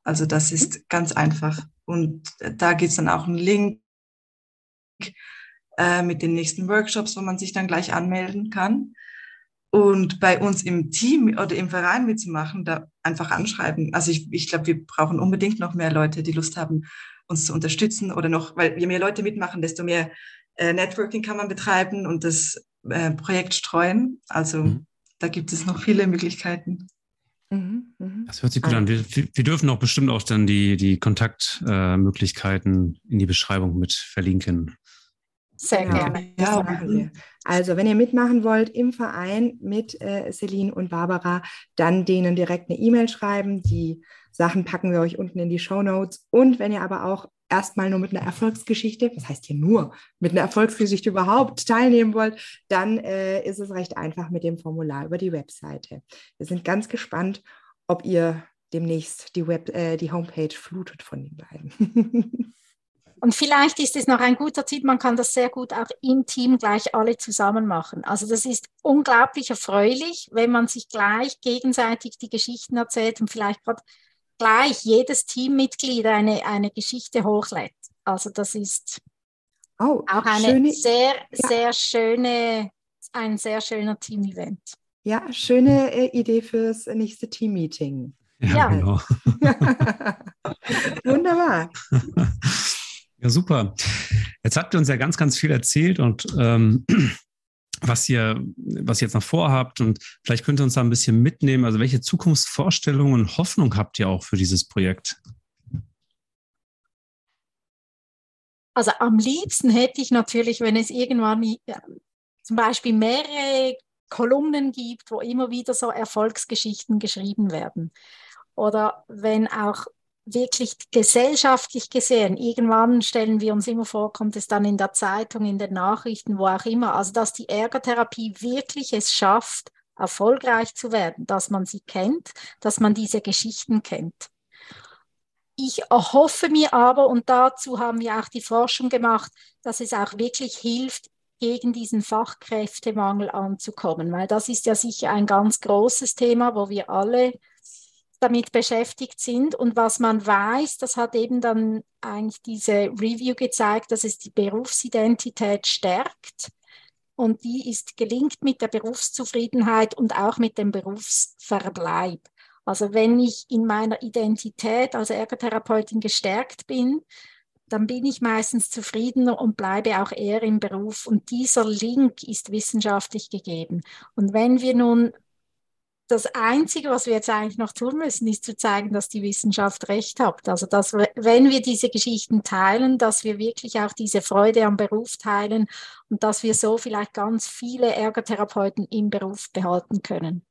Also 0.05 0.27
das 0.27 0.51
mhm. 0.51 0.57
ist 0.57 0.89
ganz 0.89 1.13
einfach. 1.13 1.67
Und 1.85 2.29
da 2.39 2.73
gibt 2.75 2.91
es 2.91 2.97
dann 2.97 3.09
auch 3.09 3.27
einen 3.27 3.37
Link 3.37 3.81
äh, 5.79 6.03
mit 6.03 6.23
den 6.23 6.35
nächsten 6.35 6.69
Workshops, 6.69 7.17
wo 7.17 7.21
man 7.21 7.39
sich 7.39 7.53
dann 7.53 7.67
gleich 7.67 7.93
anmelden 7.93 8.51
kann. 8.51 8.95
Und 9.71 10.21
bei 10.21 10.39
uns 10.39 10.63
im 10.63 10.91
Team 10.91 11.39
oder 11.39 11.57
im 11.57 11.71
Verein 11.71 12.05
mitzumachen, 12.05 12.65
da 12.65 12.89
einfach 13.03 13.31
anschreiben. 13.31 13.95
Also 13.95 14.11
ich, 14.11 14.31
ich 14.31 14.49
glaube, 14.49 14.67
wir 14.67 14.85
brauchen 14.85 15.19
unbedingt 15.19 15.61
noch 15.61 15.73
mehr 15.73 15.91
Leute, 15.91 16.23
die 16.23 16.33
Lust 16.33 16.59
haben, 16.59 16.83
uns 17.27 17.47
zu 17.47 17.55
unterstützen 17.55 18.13
oder 18.13 18.29
noch, 18.29 18.55
weil 18.55 18.79
je 18.79 18.87
mehr 18.87 18.99
Leute 18.99 19.23
mitmachen, 19.23 19.63
desto 19.63 19.83
mehr 19.83 20.11
äh, 20.57 20.75
Networking 20.75 21.23
kann 21.23 21.39
man 21.39 21.49
betreiben 21.49 22.07
und 22.07 22.25
das 22.25 22.63
äh, 22.89 23.13
Projekt 23.13 23.55
streuen. 23.55 24.21
Also 24.29 24.65
mhm. 24.65 24.87
da 25.19 25.29
gibt 25.29 25.53
es 25.53 25.65
noch 25.65 25.81
viele 25.83 26.07
Möglichkeiten. 26.07 26.89
Mhm, 27.53 27.95
mhm. 27.99 28.25
Das 28.27 28.43
hört 28.43 28.55
sich 28.55 28.63
gut 28.63 28.73
an. 28.73 28.89
Wir, 28.89 29.05
wir, 29.05 29.45
dürfen 29.45 29.69
auch 29.69 29.79
bestimmt 29.79 30.09
auch 30.09 30.23
dann 30.23 30.47
die, 30.47 30.79
die 30.79 30.99
Kontaktmöglichkeiten 30.99 32.95
äh, 32.95 33.13
in 33.13 33.19
die 33.19 33.27
Beschreibung 33.27 33.79
mit 33.79 33.93
verlinken. 33.93 34.75
Sehr 35.57 35.85
gerne. 35.85 36.33
Ja, 36.39 36.63
machen 36.63 36.89
wir. 36.89 37.11
Also, 37.45 37.77
wenn 37.77 37.87
ihr 37.87 37.95
mitmachen 37.95 38.45
wollt 38.45 38.71
im 38.71 38.93
Verein 38.93 39.59
mit 39.61 40.01
äh, 40.01 40.31
Celine 40.33 40.75
und 40.75 40.91
Barbara, 40.91 41.43
dann 41.77 42.05
denen 42.05 42.37
direkt 42.37 42.71
eine 42.71 42.79
E-Mail 42.79 43.09
schreiben. 43.09 43.63
Die 43.63 44.05
Sachen 44.31 44.65
packen 44.65 44.93
wir 44.93 45.01
euch 45.01 45.19
unten 45.19 45.39
in 45.39 45.51
die 45.51 45.59
Show 45.59 45.83
Notes. 45.83 46.27
Und 46.31 46.59
wenn 46.59 46.73
ihr 46.73 46.83
aber 46.83 47.05
auch 47.05 47.29
erstmal 47.53 47.91
nur 47.91 47.99
mit 47.99 48.17
einer 48.17 48.25
Erfolgsgeschichte, 48.25 49.11
was 49.15 49.29
heißt 49.29 49.45
hier 49.47 49.57
nur, 49.57 49.93
mit 50.21 50.33
einer 50.33 50.41
Erfolgsgeschichte 50.41 51.11
überhaupt 51.11 51.67
teilnehmen 51.67 52.15
wollt, 52.15 52.63
dann 52.69 52.99
äh, 52.99 53.45
ist 53.45 53.59
es 53.59 53.71
recht 53.71 53.97
einfach 53.97 54.31
mit 54.31 54.43
dem 54.43 54.59
Formular 54.59 55.05
über 55.05 55.19
die 55.19 55.33
Webseite. 55.33 56.03
Wir 56.39 56.47
sind 56.47 56.65
ganz 56.65 56.89
gespannt, 56.89 57.43
ob 57.87 58.05
ihr 58.05 58.43
demnächst 58.73 59.37
die, 59.37 59.47
Web, 59.47 59.69
äh, 59.75 59.99
die 59.99 60.13
Homepage 60.13 60.55
flutet 60.55 61.03
von 61.03 61.25
den 61.25 61.37
beiden. 61.37 62.55
Und 63.23 63.37
vielleicht 63.37 63.79
ist 63.79 63.95
es 63.95 64.09
noch 64.09 64.19
ein 64.19 64.35
guter 64.35 64.67
Tipp, 64.67 64.83
man 64.83 64.99
kann 64.99 65.15
das 65.15 65.33
sehr 65.33 65.49
gut 65.49 65.73
auch 65.73 65.87
im 66.01 66.27
Team 66.27 66.59
gleich 66.59 66.93
alle 66.93 67.17
zusammen 67.17 67.69
machen. 67.69 68.03
Also 68.03 68.27
das 68.27 68.45
ist 68.45 68.67
unglaublich 68.83 69.49
erfreulich, 69.51 70.29
wenn 70.33 70.51
man 70.51 70.67
sich 70.67 70.89
gleich 70.89 71.41
gegenseitig 71.41 72.19
die 72.19 72.29
Geschichten 72.29 72.77
erzählt 72.77 73.21
und 73.21 73.31
vielleicht 73.31 73.63
gerade 73.63 73.81
gleich 74.39 74.83
jedes 74.83 75.25
Teammitglied 75.25 76.05
eine, 76.05 76.45
eine 76.45 76.73
Geschichte 76.73 77.23
hochlädt. 77.23 77.71
Also 78.05 78.31
das 78.31 78.57
ist 78.57 78.99
oh, 79.79 80.03
auch 80.11 80.25
eine 80.25 80.45
schöne, 80.45 80.73
sehr, 80.73 81.15
ja. 81.15 81.49
sehr 81.49 81.73
schöne, 81.73 82.71
ein 83.13 83.39
sehr 83.39 83.61
schöner 83.61 84.01
Team-Event. 84.01 84.75
Ja, 85.05 85.33
schöne 85.33 85.93
äh, 85.93 86.07
Idee 86.07 86.43
fürs 86.43 86.87
nächste 86.87 87.31
Team-Meeting. 87.31 88.15
Ja, 88.41 88.49
ja, 88.49 88.67
genau. 88.67 89.01
Wunderbar. 91.05 91.71
Ja, 93.23 93.31
super. 93.31 93.75
Jetzt 94.43 94.57
habt 94.57 94.75
ihr 94.75 94.79
uns 94.79 94.89
ja 94.89 94.97
ganz, 94.97 95.17
ganz 95.17 95.39
viel 95.39 95.53
erzählt 95.53 96.01
und 96.01 96.27
ähm, 96.41 96.85
was 97.81 98.09
ihr, 98.09 98.43
was 98.57 99.01
ihr 99.01 99.07
jetzt 99.07 99.15
noch 99.15 99.23
vorhabt 99.23 99.81
und 99.81 100.01
vielleicht 100.25 100.45
könnt 100.45 100.61
ihr 100.61 100.65
uns 100.65 100.75
da 100.75 100.81
ein 100.81 100.91
bisschen 100.91 101.23
mitnehmen. 101.23 101.65
Also 101.65 101.79
welche 101.79 102.01
Zukunftsvorstellungen 102.01 103.15
und 103.15 103.39
Hoffnung 103.39 103.77
habt 103.77 104.01
ihr 104.01 104.09
auch 104.09 104.25
für 104.25 104.37
dieses 104.37 104.67
Projekt? 104.67 105.23
Also 108.75 108.91
am 108.99 109.19
liebsten 109.19 109.71
hätte 109.71 110.01
ich 110.01 110.11
natürlich, 110.11 110.61
wenn 110.61 110.75
es 110.75 110.91
irgendwann 110.91 111.45
ja, 111.67 111.81
zum 112.43 112.57
Beispiel 112.57 112.93
mehrere 112.93 113.77
Kolumnen 114.09 114.73
gibt, 114.73 115.11
wo 115.13 115.21
immer 115.21 115.51
wieder 115.51 115.75
so 115.75 115.91
Erfolgsgeschichten 115.91 116.99
geschrieben 116.99 117.53
werden. 117.53 117.93
Oder 118.57 119.05
wenn 119.09 119.47
auch 119.47 119.87
wirklich 120.25 120.77
gesellschaftlich 120.91 121.91
gesehen, 121.91 122.37
irgendwann 122.37 123.03
stellen 123.03 123.41
wir 123.41 123.53
uns 123.53 123.67
immer 123.67 123.85
vor, 123.85 124.13
kommt 124.13 124.37
es 124.37 124.47
dann 124.47 124.65
in 124.65 124.77
der 124.77 124.93
Zeitung, 124.93 125.45
in 125.45 125.59
den 125.59 125.73
Nachrichten, 125.73 126.39
wo 126.39 126.47
auch 126.47 126.65
immer, 126.65 126.95
also 126.95 127.13
dass 127.13 127.33
die 127.33 127.49
Ärgertherapie 127.49 128.35
wirklich 128.39 128.93
es 128.93 129.13
schafft, 129.13 129.73
erfolgreich 129.97 130.75
zu 130.75 130.93
werden, 130.93 131.27
dass 131.27 131.51
man 131.51 131.67
sie 131.67 131.81
kennt, 131.81 132.31
dass 132.61 132.81
man 132.81 132.95
diese 132.95 133.21
Geschichten 133.21 133.83
kennt. 133.83 134.31
Ich 135.57 135.83
erhoffe 135.91 136.49
mir 136.49 136.73
aber, 136.73 137.09
und 137.09 137.29
dazu 137.29 137.79
haben 137.79 138.01
wir 138.01 138.19
auch 138.19 138.29
die 138.29 138.41
Forschung 138.41 138.89
gemacht, 138.89 139.31
dass 139.63 139.81
es 139.81 139.93
auch 139.93 140.17
wirklich 140.19 140.57
hilft, 140.57 141.11
gegen 141.43 141.73
diesen 141.73 142.03
Fachkräftemangel 142.03 143.29
anzukommen, 143.29 144.13
weil 144.13 144.29
das 144.29 144.49
ist 144.49 144.65
ja 144.65 144.77
sicher 144.77 145.11
ein 145.11 145.27
ganz 145.27 145.61
großes 145.61 146.15
Thema, 146.15 146.55
wo 146.55 146.69
wir 146.69 146.89
alle 146.89 147.33
damit 148.23 148.53
beschäftigt 148.53 149.21
sind. 149.21 149.55
Und 149.55 149.77
was 149.77 149.99
man 149.99 150.25
weiß, 150.25 150.79
das 150.79 150.97
hat 150.97 151.15
eben 151.15 151.41
dann 151.41 151.83
eigentlich 152.01 152.43
diese 152.43 152.91
Review 152.93 153.35
gezeigt, 153.35 153.93
dass 153.93 154.05
es 154.05 154.19
die 154.19 154.31
Berufsidentität 154.31 155.67
stärkt. 155.67 156.53
Und 157.15 157.45
die 157.45 157.69
ist 157.71 157.97
gelingt 157.97 158.43
mit 158.43 158.63
der 158.63 158.69
Berufszufriedenheit 158.69 159.95
und 159.95 160.17
auch 160.17 160.39
mit 160.39 160.59
dem 160.59 160.73
Berufsverbleib. 160.73 162.21
Also 162.65 162.95
wenn 162.95 163.19
ich 163.19 163.47
in 163.49 163.67
meiner 163.67 164.03
Identität 164.03 164.95
als 164.95 165.11
Ergotherapeutin 165.11 166.01
gestärkt 166.01 166.67
bin, 166.67 167.03
dann 167.67 167.87
bin 167.87 168.05
ich 168.05 168.21
meistens 168.21 168.71
zufriedener 168.71 169.41
und 169.41 169.57
bleibe 169.57 170.03
auch 170.03 170.13
eher 170.13 170.43
im 170.43 170.61
Beruf. 170.61 171.07
Und 171.07 171.31
dieser 171.31 171.65
Link 171.65 172.23
ist 172.23 172.53
wissenschaftlich 172.53 173.31
gegeben. 173.31 173.81
Und 174.15 174.33
wenn 174.33 174.61
wir 174.61 174.75
nun 174.75 175.13
das 176.13 176.27
Einzige, 176.35 176.91
was 176.91 177.07
wir 177.07 177.15
jetzt 177.15 177.31
eigentlich 177.31 177.57
noch 177.57 177.73
tun 177.73 177.97
müssen, 177.97 178.29
ist 178.29 178.45
zu 178.45 178.55
zeigen, 178.55 178.93
dass 178.93 179.09
die 179.09 179.23
Wissenschaft 179.23 179.89
recht 179.89 180.21
hat. 180.21 180.47
Also, 180.49 180.67
dass 180.67 180.93
wenn 180.93 181.49
wir 181.51 181.63
diese 181.63 181.89
Geschichten 181.89 182.43
teilen, 182.43 182.99
dass 182.99 183.25
wir 183.25 183.39
wirklich 183.39 183.81
auch 183.81 183.93
diese 183.93 184.21
Freude 184.21 184.67
am 184.67 184.77
Beruf 184.77 185.17
teilen 185.17 185.67
und 186.11 186.23
dass 186.23 186.43
wir 186.43 186.55
so 186.55 186.77
vielleicht 186.77 187.15
ganz 187.15 187.49
viele 187.49 187.95
Ergotherapeuten 187.95 188.87
im 188.91 189.09
Beruf 189.09 189.51
behalten 189.53 190.03
können. 190.03 190.43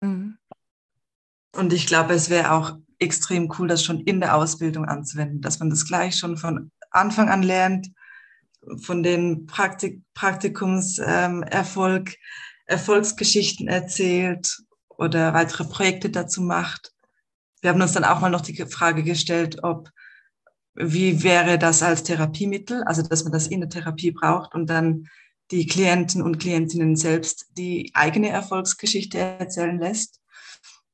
Mhm. 0.00 0.36
Und 1.56 1.72
ich 1.72 1.86
glaube, 1.86 2.14
es 2.14 2.28
wäre 2.28 2.50
auch 2.52 2.76
extrem 2.98 3.52
cool, 3.58 3.68
das 3.68 3.84
schon 3.84 4.00
in 4.00 4.18
der 4.20 4.34
Ausbildung 4.34 4.84
anzuwenden, 4.86 5.40
dass 5.40 5.60
man 5.60 5.70
das 5.70 5.86
gleich 5.86 6.16
schon 6.16 6.36
von 6.36 6.72
Anfang 6.90 7.28
an 7.28 7.44
lernt, 7.44 7.92
von 8.78 9.04
den 9.04 9.46
Praktik 9.46 10.02
Praktikumserfolg, 10.14 12.08
ähm, 12.08 12.14
Erfolgsgeschichten 12.66 13.68
erzählt 13.68 14.62
oder 14.88 15.34
weitere 15.34 15.64
Projekte 15.64 16.10
dazu 16.10 16.42
macht. 16.42 16.92
Wir 17.60 17.70
haben 17.70 17.80
uns 17.80 17.92
dann 17.92 18.04
auch 18.04 18.20
mal 18.20 18.30
noch 18.30 18.40
die 18.40 18.56
Frage 18.66 19.02
gestellt, 19.02 19.62
ob 19.62 19.90
wie 20.74 21.22
wäre 21.22 21.58
das 21.58 21.82
als 21.82 22.02
Therapiemittel, 22.02 22.82
also 22.84 23.02
dass 23.02 23.22
man 23.22 23.32
das 23.32 23.46
in 23.46 23.60
der 23.60 23.68
Therapie 23.68 24.10
braucht 24.10 24.54
und 24.54 24.68
dann 24.68 25.08
die 25.50 25.66
Klienten 25.66 26.22
und 26.22 26.38
Klientinnen 26.38 26.96
selbst 26.96 27.46
die 27.56 27.90
eigene 27.94 28.30
Erfolgsgeschichte 28.30 29.18
erzählen 29.18 29.78
lässt. 29.78 30.20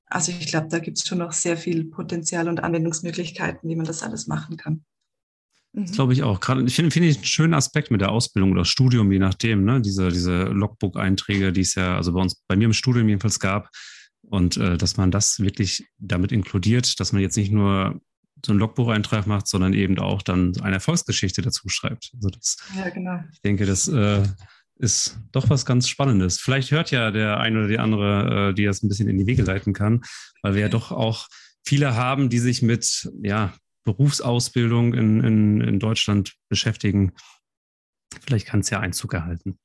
Also 0.07 0.33
ich 0.33 0.49
glaube, 0.49 0.69
da 0.69 0.81
gibt 0.81 0.99
es 0.99 1.07
schon 1.07 1.19
noch 1.19 1.33
sehr 1.33 1.57
viel 1.57 1.85
Potenzial 1.85 2.49
und 2.49 2.63
Anwendungsmöglichkeiten, 2.63 3.69
wie 3.69 3.77
man 3.77 3.87
das 3.87 4.03
alles 4.03 4.27
machen 4.27 4.57
kann. 4.57 4.85
Das 5.73 5.93
glaube 5.93 6.13
ich 6.13 6.23
auch. 6.25 6.41
Gerade, 6.41 6.65
ich 6.65 6.75
finde, 6.75 6.91
finde 6.91 7.09
ich 7.09 7.17
einen 7.17 7.25
schönen 7.25 7.55
Aspekt 7.55 7.91
mit 7.91 8.01
der 8.01 8.11
Ausbildung 8.11 8.51
oder 8.53 8.65
Studium, 8.65 9.13
je 9.13 9.21
nachdem, 9.21 9.65
ne? 9.65 9.81
Diese, 9.81 10.09
diese 10.09 10.45
Logbook-Einträge, 10.45 11.53
die 11.53 11.61
es 11.61 11.77
ja, 11.77 11.97
also 11.97 12.13
bei 12.13 12.21
uns, 12.21 12.43
bei 12.49 12.57
mir 12.57 12.65
im 12.65 12.73
Studium 12.73 13.09
jedenfalls 13.09 13.39
gab. 13.39 13.71
Und 14.23 14.57
äh, 14.57 14.77
dass 14.77 14.97
man 14.97 15.11
das 15.11 15.41
wirklich 15.41 15.87
damit 15.99 16.33
inkludiert, 16.33 16.99
dass 17.01 17.13
man 17.13 17.23
jetzt 17.23 17.37
nicht 17.37 17.53
nur 17.53 18.01
so 18.45 18.53
einen 18.53 18.61
Logbucheintrag 18.61 19.27
macht, 19.27 19.47
sondern 19.47 19.75
eben 19.75 19.99
auch 19.99 20.23
dann 20.23 20.57
eine 20.61 20.77
Erfolgsgeschichte 20.77 21.43
dazu 21.43 21.69
schreibt. 21.69 22.11
Also 22.15 22.31
das, 22.31 22.57
ja, 22.77 22.89
genau. 22.89 23.21
Ich 23.33 23.41
denke, 23.43 23.67
das 23.67 23.87
äh, 23.89 24.23
ist 24.77 25.19
doch 25.33 25.51
was 25.51 25.67
ganz 25.67 25.89
Spannendes. 25.89 26.41
Vielleicht 26.41 26.71
hört 26.71 26.91
ja 26.91 27.11
der 27.11 27.39
eine 27.39 27.59
oder 27.59 27.69
die 27.69 27.79
andere, 27.79 28.51
äh, 28.51 28.55
die 28.55 28.65
das 28.65 28.83
ein 28.83 28.89
bisschen 28.89 29.09
in 29.09 29.19
die 29.19 29.27
Wege 29.27 29.43
leiten 29.43 29.73
kann, 29.73 30.03
weil 30.43 30.55
wir 30.55 30.63
ja 30.63 30.69
doch 30.69 30.91
auch 30.91 31.29
viele 31.65 31.95
haben, 31.95 32.31
die 32.31 32.39
sich 32.39 32.63
mit 32.63 33.11
ja, 33.23 33.53
Berufsausbildung 33.85 34.95
in, 34.95 35.23
in, 35.23 35.61
in 35.61 35.79
Deutschland 35.79 36.35
beschäftigen. 36.49 37.13
Vielleicht 38.25 38.47
kann 38.47 38.61
es 38.61 38.71
ja 38.71 38.81
Einzug 38.81 39.15
erhalten. 39.15 39.59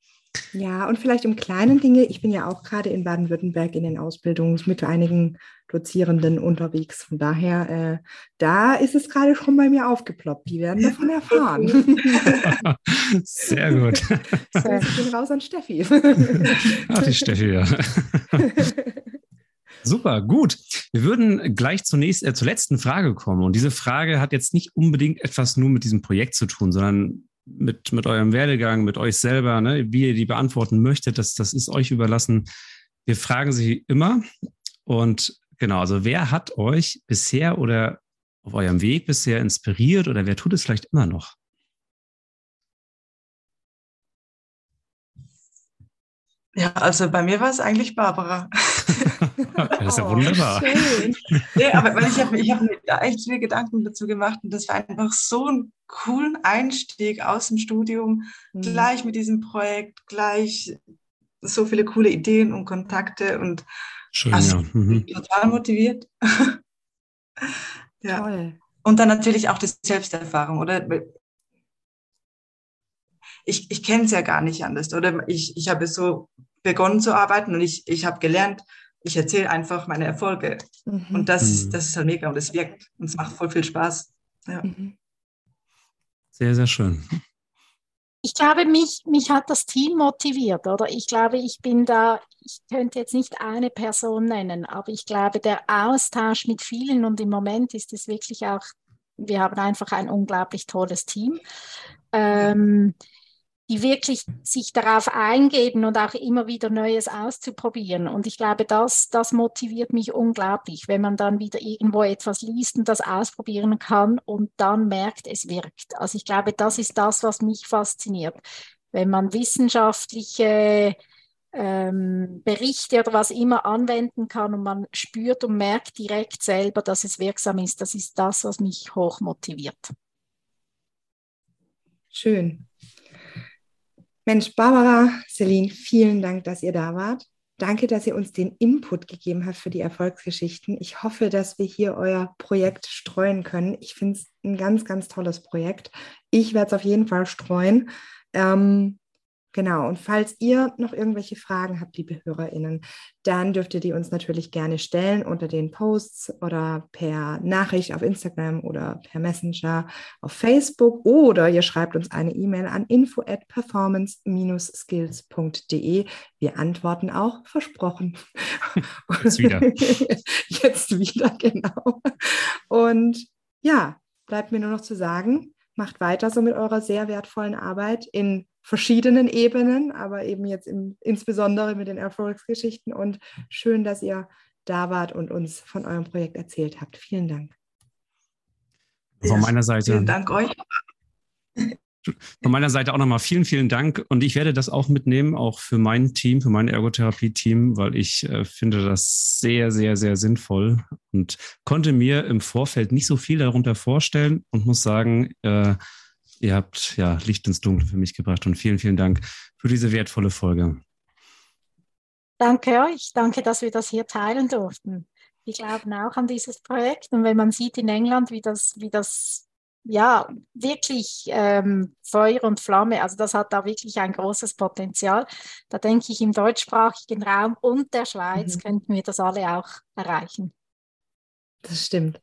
Ja, 0.52 0.86
und 0.88 0.98
vielleicht 0.98 1.24
im 1.24 1.36
kleinen 1.36 1.80
Dinge. 1.80 2.04
Ich 2.04 2.20
bin 2.20 2.30
ja 2.30 2.46
auch 2.46 2.62
gerade 2.62 2.90
in 2.90 3.04
Baden-Württemberg 3.04 3.74
in 3.74 3.84
den 3.84 3.98
Ausbildungen 3.98 4.60
mit 4.66 4.84
einigen 4.84 5.38
Dozierenden 5.68 6.38
unterwegs. 6.38 7.02
Von 7.04 7.18
daher, 7.18 7.70
äh, 7.70 7.98
da 8.38 8.74
ist 8.74 8.94
es 8.94 9.08
gerade 9.08 9.34
schon 9.34 9.56
bei 9.56 9.68
mir 9.68 9.88
aufgeploppt. 9.88 10.48
Die 10.48 10.60
werden 10.60 10.82
davon 10.82 11.10
erfahren. 11.10 11.68
Sehr 13.24 13.72
gut. 13.72 14.02
So, 14.52 14.72
ich 14.72 14.96
bin 14.96 15.14
raus 15.14 15.30
an 15.30 15.40
Steffi. 15.40 15.84
Ach, 16.88 17.02
die 17.02 17.14
Steffi, 17.14 17.52
ja. 17.52 17.64
Super, 19.86 20.20
gut. 20.20 20.58
Wir 20.92 21.04
würden 21.04 21.54
gleich 21.54 21.84
zunächst 21.84 22.24
äh, 22.24 22.34
zur 22.34 22.46
letzten 22.46 22.78
Frage 22.78 23.14
kommen. 23.14 23.44
Und 23.44 23.54
diese 23.54 23.70
Frage 23.70 24.18
hat 24.20 24.32
jetzt 24.32 24.52
nicht 24.52 24.74
unbedingt 24.74 25.22
etwas 25.22 25.56
nur 25.56 25.68
mit 25.68 25.84
diesem 25.84 26.02
Projekt 26.02 26.34
zu 26.34 26.46
tun, 26.46 26.72
sondern 26.72 27.28
mit, 27.44 27.92
mit 27.92 28.06
eurem 28.06 28.32
Werdegang, 28.32 28.82
mit 28.82 28.98
euch 28.98 29.16
selber, 29.16 29.60
ne? 29.60 29.86
wie 29.92 30.08
ihr 30.08 30.14
die 30.14 30.26
beantworten 30.26 30.82
möchtet, 30.82 31.18
das, 31.18 31.34
das 31.34 31.52
ist 31.52 31.68
euch 31.68 31.92
überlassen. 31.92 32.46
Wir 33.04 33.14
fragen 33.14 33.52
sie 33.52 33.84
immer. 33.86 34.22
Und 34.82 35.38
genau, 35.58 35.80
also 35.80 36.04
wer 36.04 36.32
hat 36.32 36.58
euch 36.58 37.00
bisher 37.06 37.58
oder 37.58 38.00
auf 38.42 38.54
eurem 38.54 38.80
Weg 38.80 39.06
bisher 39.06 39.40
inspiriert 39.40 40.08
oder 40.08 40.26
wer 40.26 40.34
tut 40.34 40.52
es 40.52 40.64
vielleicht 40.64 40.88
immer 40.92 41.06
noch? 41.06 41.34
Ja, 46.56 46.72
also 46.72 47.10
bei 47.10 47.22
mir 47.22 47.38
war 47.38 47.50
es 47.50 47.60
eigentlich 47.60 47.94
Barbara. 47.94 48.48
das 49.56 49.88
ist 49.88 49.98
ja 49.98 50.06
oh, 50.06 50.10
wunderbar. 50.10 50.60
Schön. 50.60 51.16
Nee, 51.54 51.72
aber 51.72 51.94
weil 51.94 52.08
ich 52.10 52.20
habe 52.20 52.38
ich 52.38 52.50
hab 52.50 52.60
mir 52.60 52.78
da 52.86 53.00
echt 53.00 53.22
viele 53.24 53.38
Gedanken 53.38 53.84
dazu 53.84 54.06
gemacht 54.06 54.40
und 54.42 54.50
das 54.52 54.68
war 54.68 54.76
einfach 54.88 55.12
so 55.12 55.46
ein 55.46 55.72
coolen 55.86 56.36
Einstieg 56.42 57.22
aus 57.24 57.48
dem 57.48 57.58
Studium, 57.58 58.24
mhm. 58.52 58.60
gleich 58.62 59.04
mit 59.04 59.14
diesem 59.14 59.40
Projekt, 59.40 60.06
gleich 60.06 60.76
so 61.40 61.66
viele 61.66 61.84
coole 61.84 62.08
Ideen 62.08 62.52
und 62.52 62.64
Kontakte 62.64 63.38
und 63.38 63.64
Schön, 64.12 64.34
also, 64.34 64.58
ja. 64.58 64.64
mhm. 64.72 65.06
total 65.06 65.48
motiviert. 65.48 66.08
ja. 68.00 68.20
Toll. 68.20 68.58
Und 68.82 68.98
dann 68.98 69.08
natürlich 69.08 69.48
auch 69.48 69.58
die 69.58 69.68
Selbsterfahrung, 69.82 70.58
oder? 70.58 70.86
Ich, 73.44 73.70
ich 73.70 73.82
kenne 73.82 74.04
es 74.04 74.10
ja 74.10 74.22
gar 74.22 74.40
nicht 74.40 74.64
anders, 74.64 74.92
oder? 74.94 75.28
Ich, 75.28 75.56
ich 75.56 75.68
habe 75.68 75.86
so 75.86 76.28
begonnen 76.62 77.00
zu 77.00 77.14
arbeiten 77.14 77.54
und 77.54 77.60
ich, 77.60 77.86
ich 77.86 78.04
habe 78.04 78.18
gelernt, 78.18 78.62
ich 79.06 79.16
erzähle 79.16 79.50
einfach 79.50 79.86
meine 79.86 80.04
Erfolge. 80.04 80.58
Mhm. 80.84 81.06
Und 81.12 81.28
das, 81.28 81.64
mhm. 81.64 81.70
das 81.70 81.86
ist 81.86 81.96
halt 81.96 82.06
mega 82.06 82.28
und 82.28 82.36
es 82.36 82.52
wirkt 82.52 82.90
und 82.98 83.06
es 83.06 83.16
macht 83.16 83.32
voll 83.32 83.50
viel 83.50 83.64
Spaß. 83.64 84.12
Ja. 84.48 84.62
Mhm. 84.62 84.96
Sehr, 86.30 86.54
sehr 86.54 86.66
schön. 86.66 87.02
Ich 88.22 88.34
glaube, 88.34 88.64
mich, 88.64 89.02
mich 89.06 89.30
hat 89.30 89.48
das 89.48 89.66
Team 89.66 89.98
motiviert, 89.98 90.66
oder? 90.66 90.88
Ich 90.88 91.06
glaube, 91.06 91.38
ich 91.38 91.60
bin 91.62 91.86
da, 91.86 92.20
ich 92.40 92.58
könnte 92.68 92.98
jetzt 92.98 93.14
nicht 93.14 93.40
eine 93.40 93.70
Person 93.70 94.24
nennen, 94.24 94.64
aber 94.64 94.90
ich 94.90 95.06
glaube, 95.06 95.38
der 95.38 95.60
Austausch 95.68 96.46
mit 96.46 96.60
vielen 96.60 97.04
und 97.04 97.20
im 97.20 97.30
Moment 97.30 97.72
ist 97.72 97.92
es 97.92 98.08
wirklich 98.08 98.44
auch 98.46 98.64
wir 99.16 99.40
haben 99.40 99.58
einfach 99.58 99.92
ein 99.92 100.10
unglaublich 100.10 100.66
tolles 100.66 101.06
Team. 101.06 101.40
Ähm, 102.12 102.94
die 103.68 103.82
wirklich 103.82 104.24
sich 104.44 104.72
darauf 104.72 105.08
eingeben 105.08 105.84
und 105.84 105.98
auch 105.98 106.14
immer 106.14 106.46
wieder 106.46 106.70
Neues 106.70 107.08
auszuprobieren. 107.08 108.06
Und 108.06 108.26
ich 108.26 108.36
glaube, 108.36 108.64
das, 108.64 109.08
das 109.08 109.32
motiviert 109.32 109.92
mich 109.92 110.14
unglaublich, 110.14 110.86
wenn 110.86 111.00
man 111.00 111.16
dann 111.16 111.40
wieder 111.40 111.60
irgendwo 111.60 112.04
etwas 112.04 112.42
liest 112.42 112.76
und 112.76 112.88
das 112.88 113.00
ausprobieren 113.00 113.78
kann 113.80 114.20
und 114.24 114.52
dann 114.56 114.86
merkt, 114.86 115.26
es 115.26 115.48
wirkt. 115.48 115.96
Also 115.96 116.16
ich 116.16 116.24
glaube, 116.24 116.52
das 116.52 116.78
ist 116.78 116.96
das, 116.96 117.24
was 117.24 117.42
mich 117.42 117.66
fasziniert. 117.66 118.36
Wenn 118.92 119.10
man 119.10 119.32
wissenschaftliche 119.32 120.94
ähm, 121.52 122.42
Berichte 122.44 123.00
oder 123.00 123.12
was 123.14 123.32
immer 123.32 123.66
anwenden 123.66 124.28
kann 124.28 124.54
und 124.54 124.62
man 124.62 124.86
spürt 124.92 125.42
und 125.42 125.56
merkt 125.56 125.98
direkt 125.98 126.42
selber, 126.42 126.82
dass 126.82 127.02
es 127.02 127.18
wirksam 127.18 127.58
ist, 127.58 127.80
das 127.80 127.96
ist 127.96 128.16
das, 128.18 128.44
was 128.44 128.60
mich 128.60 128.94
hoch 128.94 129.20
motiviert. 129.20 129.90
Schön. 132.08 132.66
Mensch, 134.26 134.56
Barbara, 134.56 135.08
Celine, 135.28 135.70
vielen 135.70 136.20
Dank, 136.20 136.42
dass 136.44 136.64
ihr 136.64 136.72
da 136.72 136.94
wart. 136.96 137.24
Danke, 137.58 137.86
dass 137.86 138.06
ihr 138.06 138.16
uns 138.16 138.32
den 138.32 138.56
Input 138.58 139.06
gegeben 139.06 139.46
habt 139.46 139.56
für 139.56 139.70
die 139.70 139.80
Erfolgsgeschichten. 139.80 140.76
Ich 140.80 141.02
hoffe, 141.04 141.30
dass 141.30 141.58
wir 141.58 141.64
hier 141.64 141.96
euer 141.96 142.34
Projekt 142.36 142.86
streuen 142.86 143.44
können. 143.44 143.78
Ich 143.80 143.94
finde 143.94 144.18
es 144.18 144.26
ein 144.44 144.56
ganz, 144.56 144.84
ganz 144.84 145.06
tolles 145.08 145.42
Projekt. 145.42 145.92
Ich 146.30 146.54
werde 146.54 146.66
es 146.66 146.72
auf 146.74 146.82
jeden 146.82 147.06
Fall 147.06 147.24
streuen. 147.24 147.88
Ähm, 148.32 148.98
Genau, 149.56 149.88
und 149.88 149.98
falls 149.98 150.36
ihr 150.38 150.72
noch 150.76 150.92
irgendwelche 150.92 151.34
Fragen 151.34 151.80
habt, 151.80 151.96
liebe 151.96 152.20
HörerInnen, 152.26 152.82
dann 153.22 153.54
dürft 153.54 153.72
ihr 153.72 153.80
die 153.80 153.94
uns 153.94 154.10
natürlich 154.10 154.50
gerne 154.50 154.78
stellen 154.78 155.24
unter 155.24 155.48
den 155.48 155.70
Posts 155.70 156.42
oder 156.42 156.90
per 156.92 157.40
Nachricht 157.40 157.94
auf 157.94 158.02
Instagram 158.02 158.62
oder 158.62 159.00
per 159.10 159.18
Messenger 159.18 159.86
auf 160.20 160.32
Facebook 160.32 161.06
oder 161.06 161.48
ihr 161.48 161.62
schreibt 161.62 161.96
uns 161.96 162.10
eine 162.10 162.34
E-Mail 162.34 162.66
an 162.66 162.84
info 162.88 163.22
at 163.22 163.48
performance-skills.de. 163.48 166.04
Wir 166.38 166.58
antworten 166.58 167.08
auch, 167.08 167.46
versprochen. 167.46 168.18
Jetzt 169.24 169.38
wieder. 169.38 169.62
Jetzt 170.48 170.98
wieder, 170.98 171.30
genau. 171.38 172.02
Und 172.68 173.26
ja, 173.62 173.96
bleibt 174.26 174.52
mir 174.52 174.60
nur 174.60 174.72
noch 174.72 174.82
zu 174.82 174.94
sagen, 174.94 175.54
macht 175.76 175.98
weiter 176.00 176.28
so 176.28 176.42
mit 176.42 176.52
eurer 176.52 176.82
sehr 176.82 177.08
wertvollen 177.08 177.54
Arbeit 177.54 178.04
in 178.12 178.46
verschiedenen 178.66 179.28
Ebenen, 179.28 179.92
aber 179.92 180.24
eben 180.24 180.44
jetzt 180.44 180.66
im, 180.66 180.96
insbesondere 181.00 181.76
mit 181.76 181.86
den 181.86 181.98
Erfolgsgeschichten. 181.98 182.92
Und 182.92 183.20
schön, 183.48 183.84
dass 183.84 184.02
ihr 184.02 184.28
da 184.64 184.90
wart 184.90 185.12
und 185.12 185.30
uns 185.30 185.60
von 185.60 185.86
eurem 185.86 186.02
Projekt 186.02 186.34
erzählt 186.34 186.80
habt. 186.80 186.96
Vielen 186.96 187.28
Dank. 187.28 187.54
Von 189.22 189.40
meiner 189.40 189.62
Seite. 189.62 189.92
Vielen 189.92 190.06
Dank 190.06 190.30
euch. 190.30 190.50
Von 192.42 192.52
meiner 192.52 192.68
Seite 192.68 192.92
auch 192.92 192.98
nochmal 192.98 193.20
vielen, 193.20 193.44
vielen 193.44 193.68
Dank. 193.68 194.04
Und 194.08 194.24
ich 194.24 194.34
werde 194.34 194.52
das 194.52 194.68
auch 194.68 194.88
mitnehmen, 194.88 195.36
auch 195.36 195.60
für 195.60 195.78
mein 195.78 196.12
Team, 196.12 196.42
für 196.42 196.50
mein 196.50 196.66
Ergotherapie-Team, 196.66 197.76
weil 197.76 197.94
ich 197.94 198.28
äh, 198.28 198.44
finde 198.44 198.84
das 198.84 199.38
sehr, 199.38 199.70
sehr, 199.70 199.96
sehr 199.96 200.16
sinnvoll 200.16 200.84
und 201.12 201.36
konnte 201.64 201.92
mir 201.92 202.24
im 202.24 202.40
Vorfeld 202.40 202.90
nicht 202.90 203.06
so 203.06 203.16
viel 203.16 203.38
darunter 203.38 203.76
vorstellen 203.76 204.44
und 204.50 204.66
muss 204.66 204.82
sagen, 204.82 205.30
äh, 205.42 205.76
Ihr 206.40 206.54
habt 206.54 206.96
ja 206.96 207.18
Licht 207.24 207.46
ins 207.46 207.60
Dunkel 207.60 207.86
für 207.86 207.96
mich 207.96 208.14
gebracht 208.14 208.46
und 208.46 208.56
vielen, 208.56 208.78
vielen 208.78 208.96
Dank 208.96 209.20
für 209.56 209.68
diese 209.68 209.92
wertvolle 209.92 210.30
Folge. 210.30 210.80
Danke 212.38 212.82
euch. 212.82 213.12
Danke, 213.14 213.42
dass 213.42 213.62
wir 213.62 213.70
das 213.70 213.88
hier 213.88 214.06
teilen 214.06 214.48
durften. 214.48 215.08
Wir 215.44 215.54
glauben 215.54 215.92
auch 215.92 216.16
an 216.16 216.26
dieses 216.26 216.60
Projekt. 216.60 217.08
Und 217.12 217.24
wenn 217.24 217.36
man 217.36 217.52
sieht 217.52 217.78
in 217.78 217.88
England, 217.88 218.30
wie 218.30 218.42
das, 218.42 218.74
wie 218.76 218.90
das 218.90 219.48
ja 219.84 220.28
wirklich 220.52 221.24
ähm, 221.28 221.94
Feuer 222.02 222.42
und 222.42 222.60
Flamme, 222.60 223.02
also 223.02 223.16
das 223.16 223.32
hat 223.32 223.52
da 223.52 223.64
wirklich 223.64 223.98
ein 223.98 224.12
großes 224.12 224.54
Potenzial. 224.54 225.26
Da 225.68 225.78
denke 225.78 226.12
ich, 226.12 226.20
im 226.20 226.32
deutschsprachigen 226.32 227.22
Raum 227.22 227.56
und 227.60 227.94
der 227.94 228.04
Schweiz 228.04 228.56
mhm. 228.56 228.60
könnten 228.60 228.94
wir 228.94 229.02
das 229.02 229.20
alle 229.20 229.56
auch 229.56 229.68
erreichen. 229.94 230.52
Das 231.62 231.86
stimmt. 231.86 232.20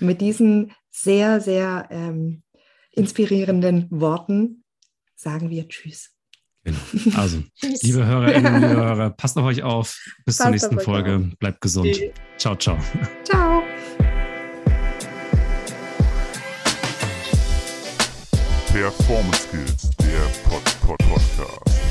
Mit 0.00 0.20
diesen 0.20 0.74
sehr, 0.90 1.40
sehr 1.40 1.86
ähm, 1.90 2.43
inspirierenden 2.96 3.88
Worten 3.90 4.64
sagen 5.14 5.50
wir 5.50 5.68
Tschüss. 5.68 6.10
Genau. 6.64 6.78
Also, 7.16 7.42
liebe 7.82 8.06
Hörerinnen, 8.06 8.54
liebe 8.54 8.68
Hörer, 8.76 9.10
passt 9.10 9.36
auf 9.36 9.44
euch 9.44 9.62
auf. 9.62 9.98
Bis 10.24 10.38
passt 10.38 10.44
zur 10.44 10.50
nächsten 10.50 10.80
Folge. 10.80 11.16
Auf. 11.16 11.38
Bleibt 11.38 11.60
gesund. 11.60 11.92
Tschüss. 11.92 12.12
Ciao, 12.38 12.56
ciao. 12.56 12.78
Ciao. 13.24 13.62
Performance 18.72 19.46
Skills, 19.46 19.90
der 19.98 20.48
Pod 20.48 20.62
-Pod 20.82 20.98
Podcast. 21.06 21.83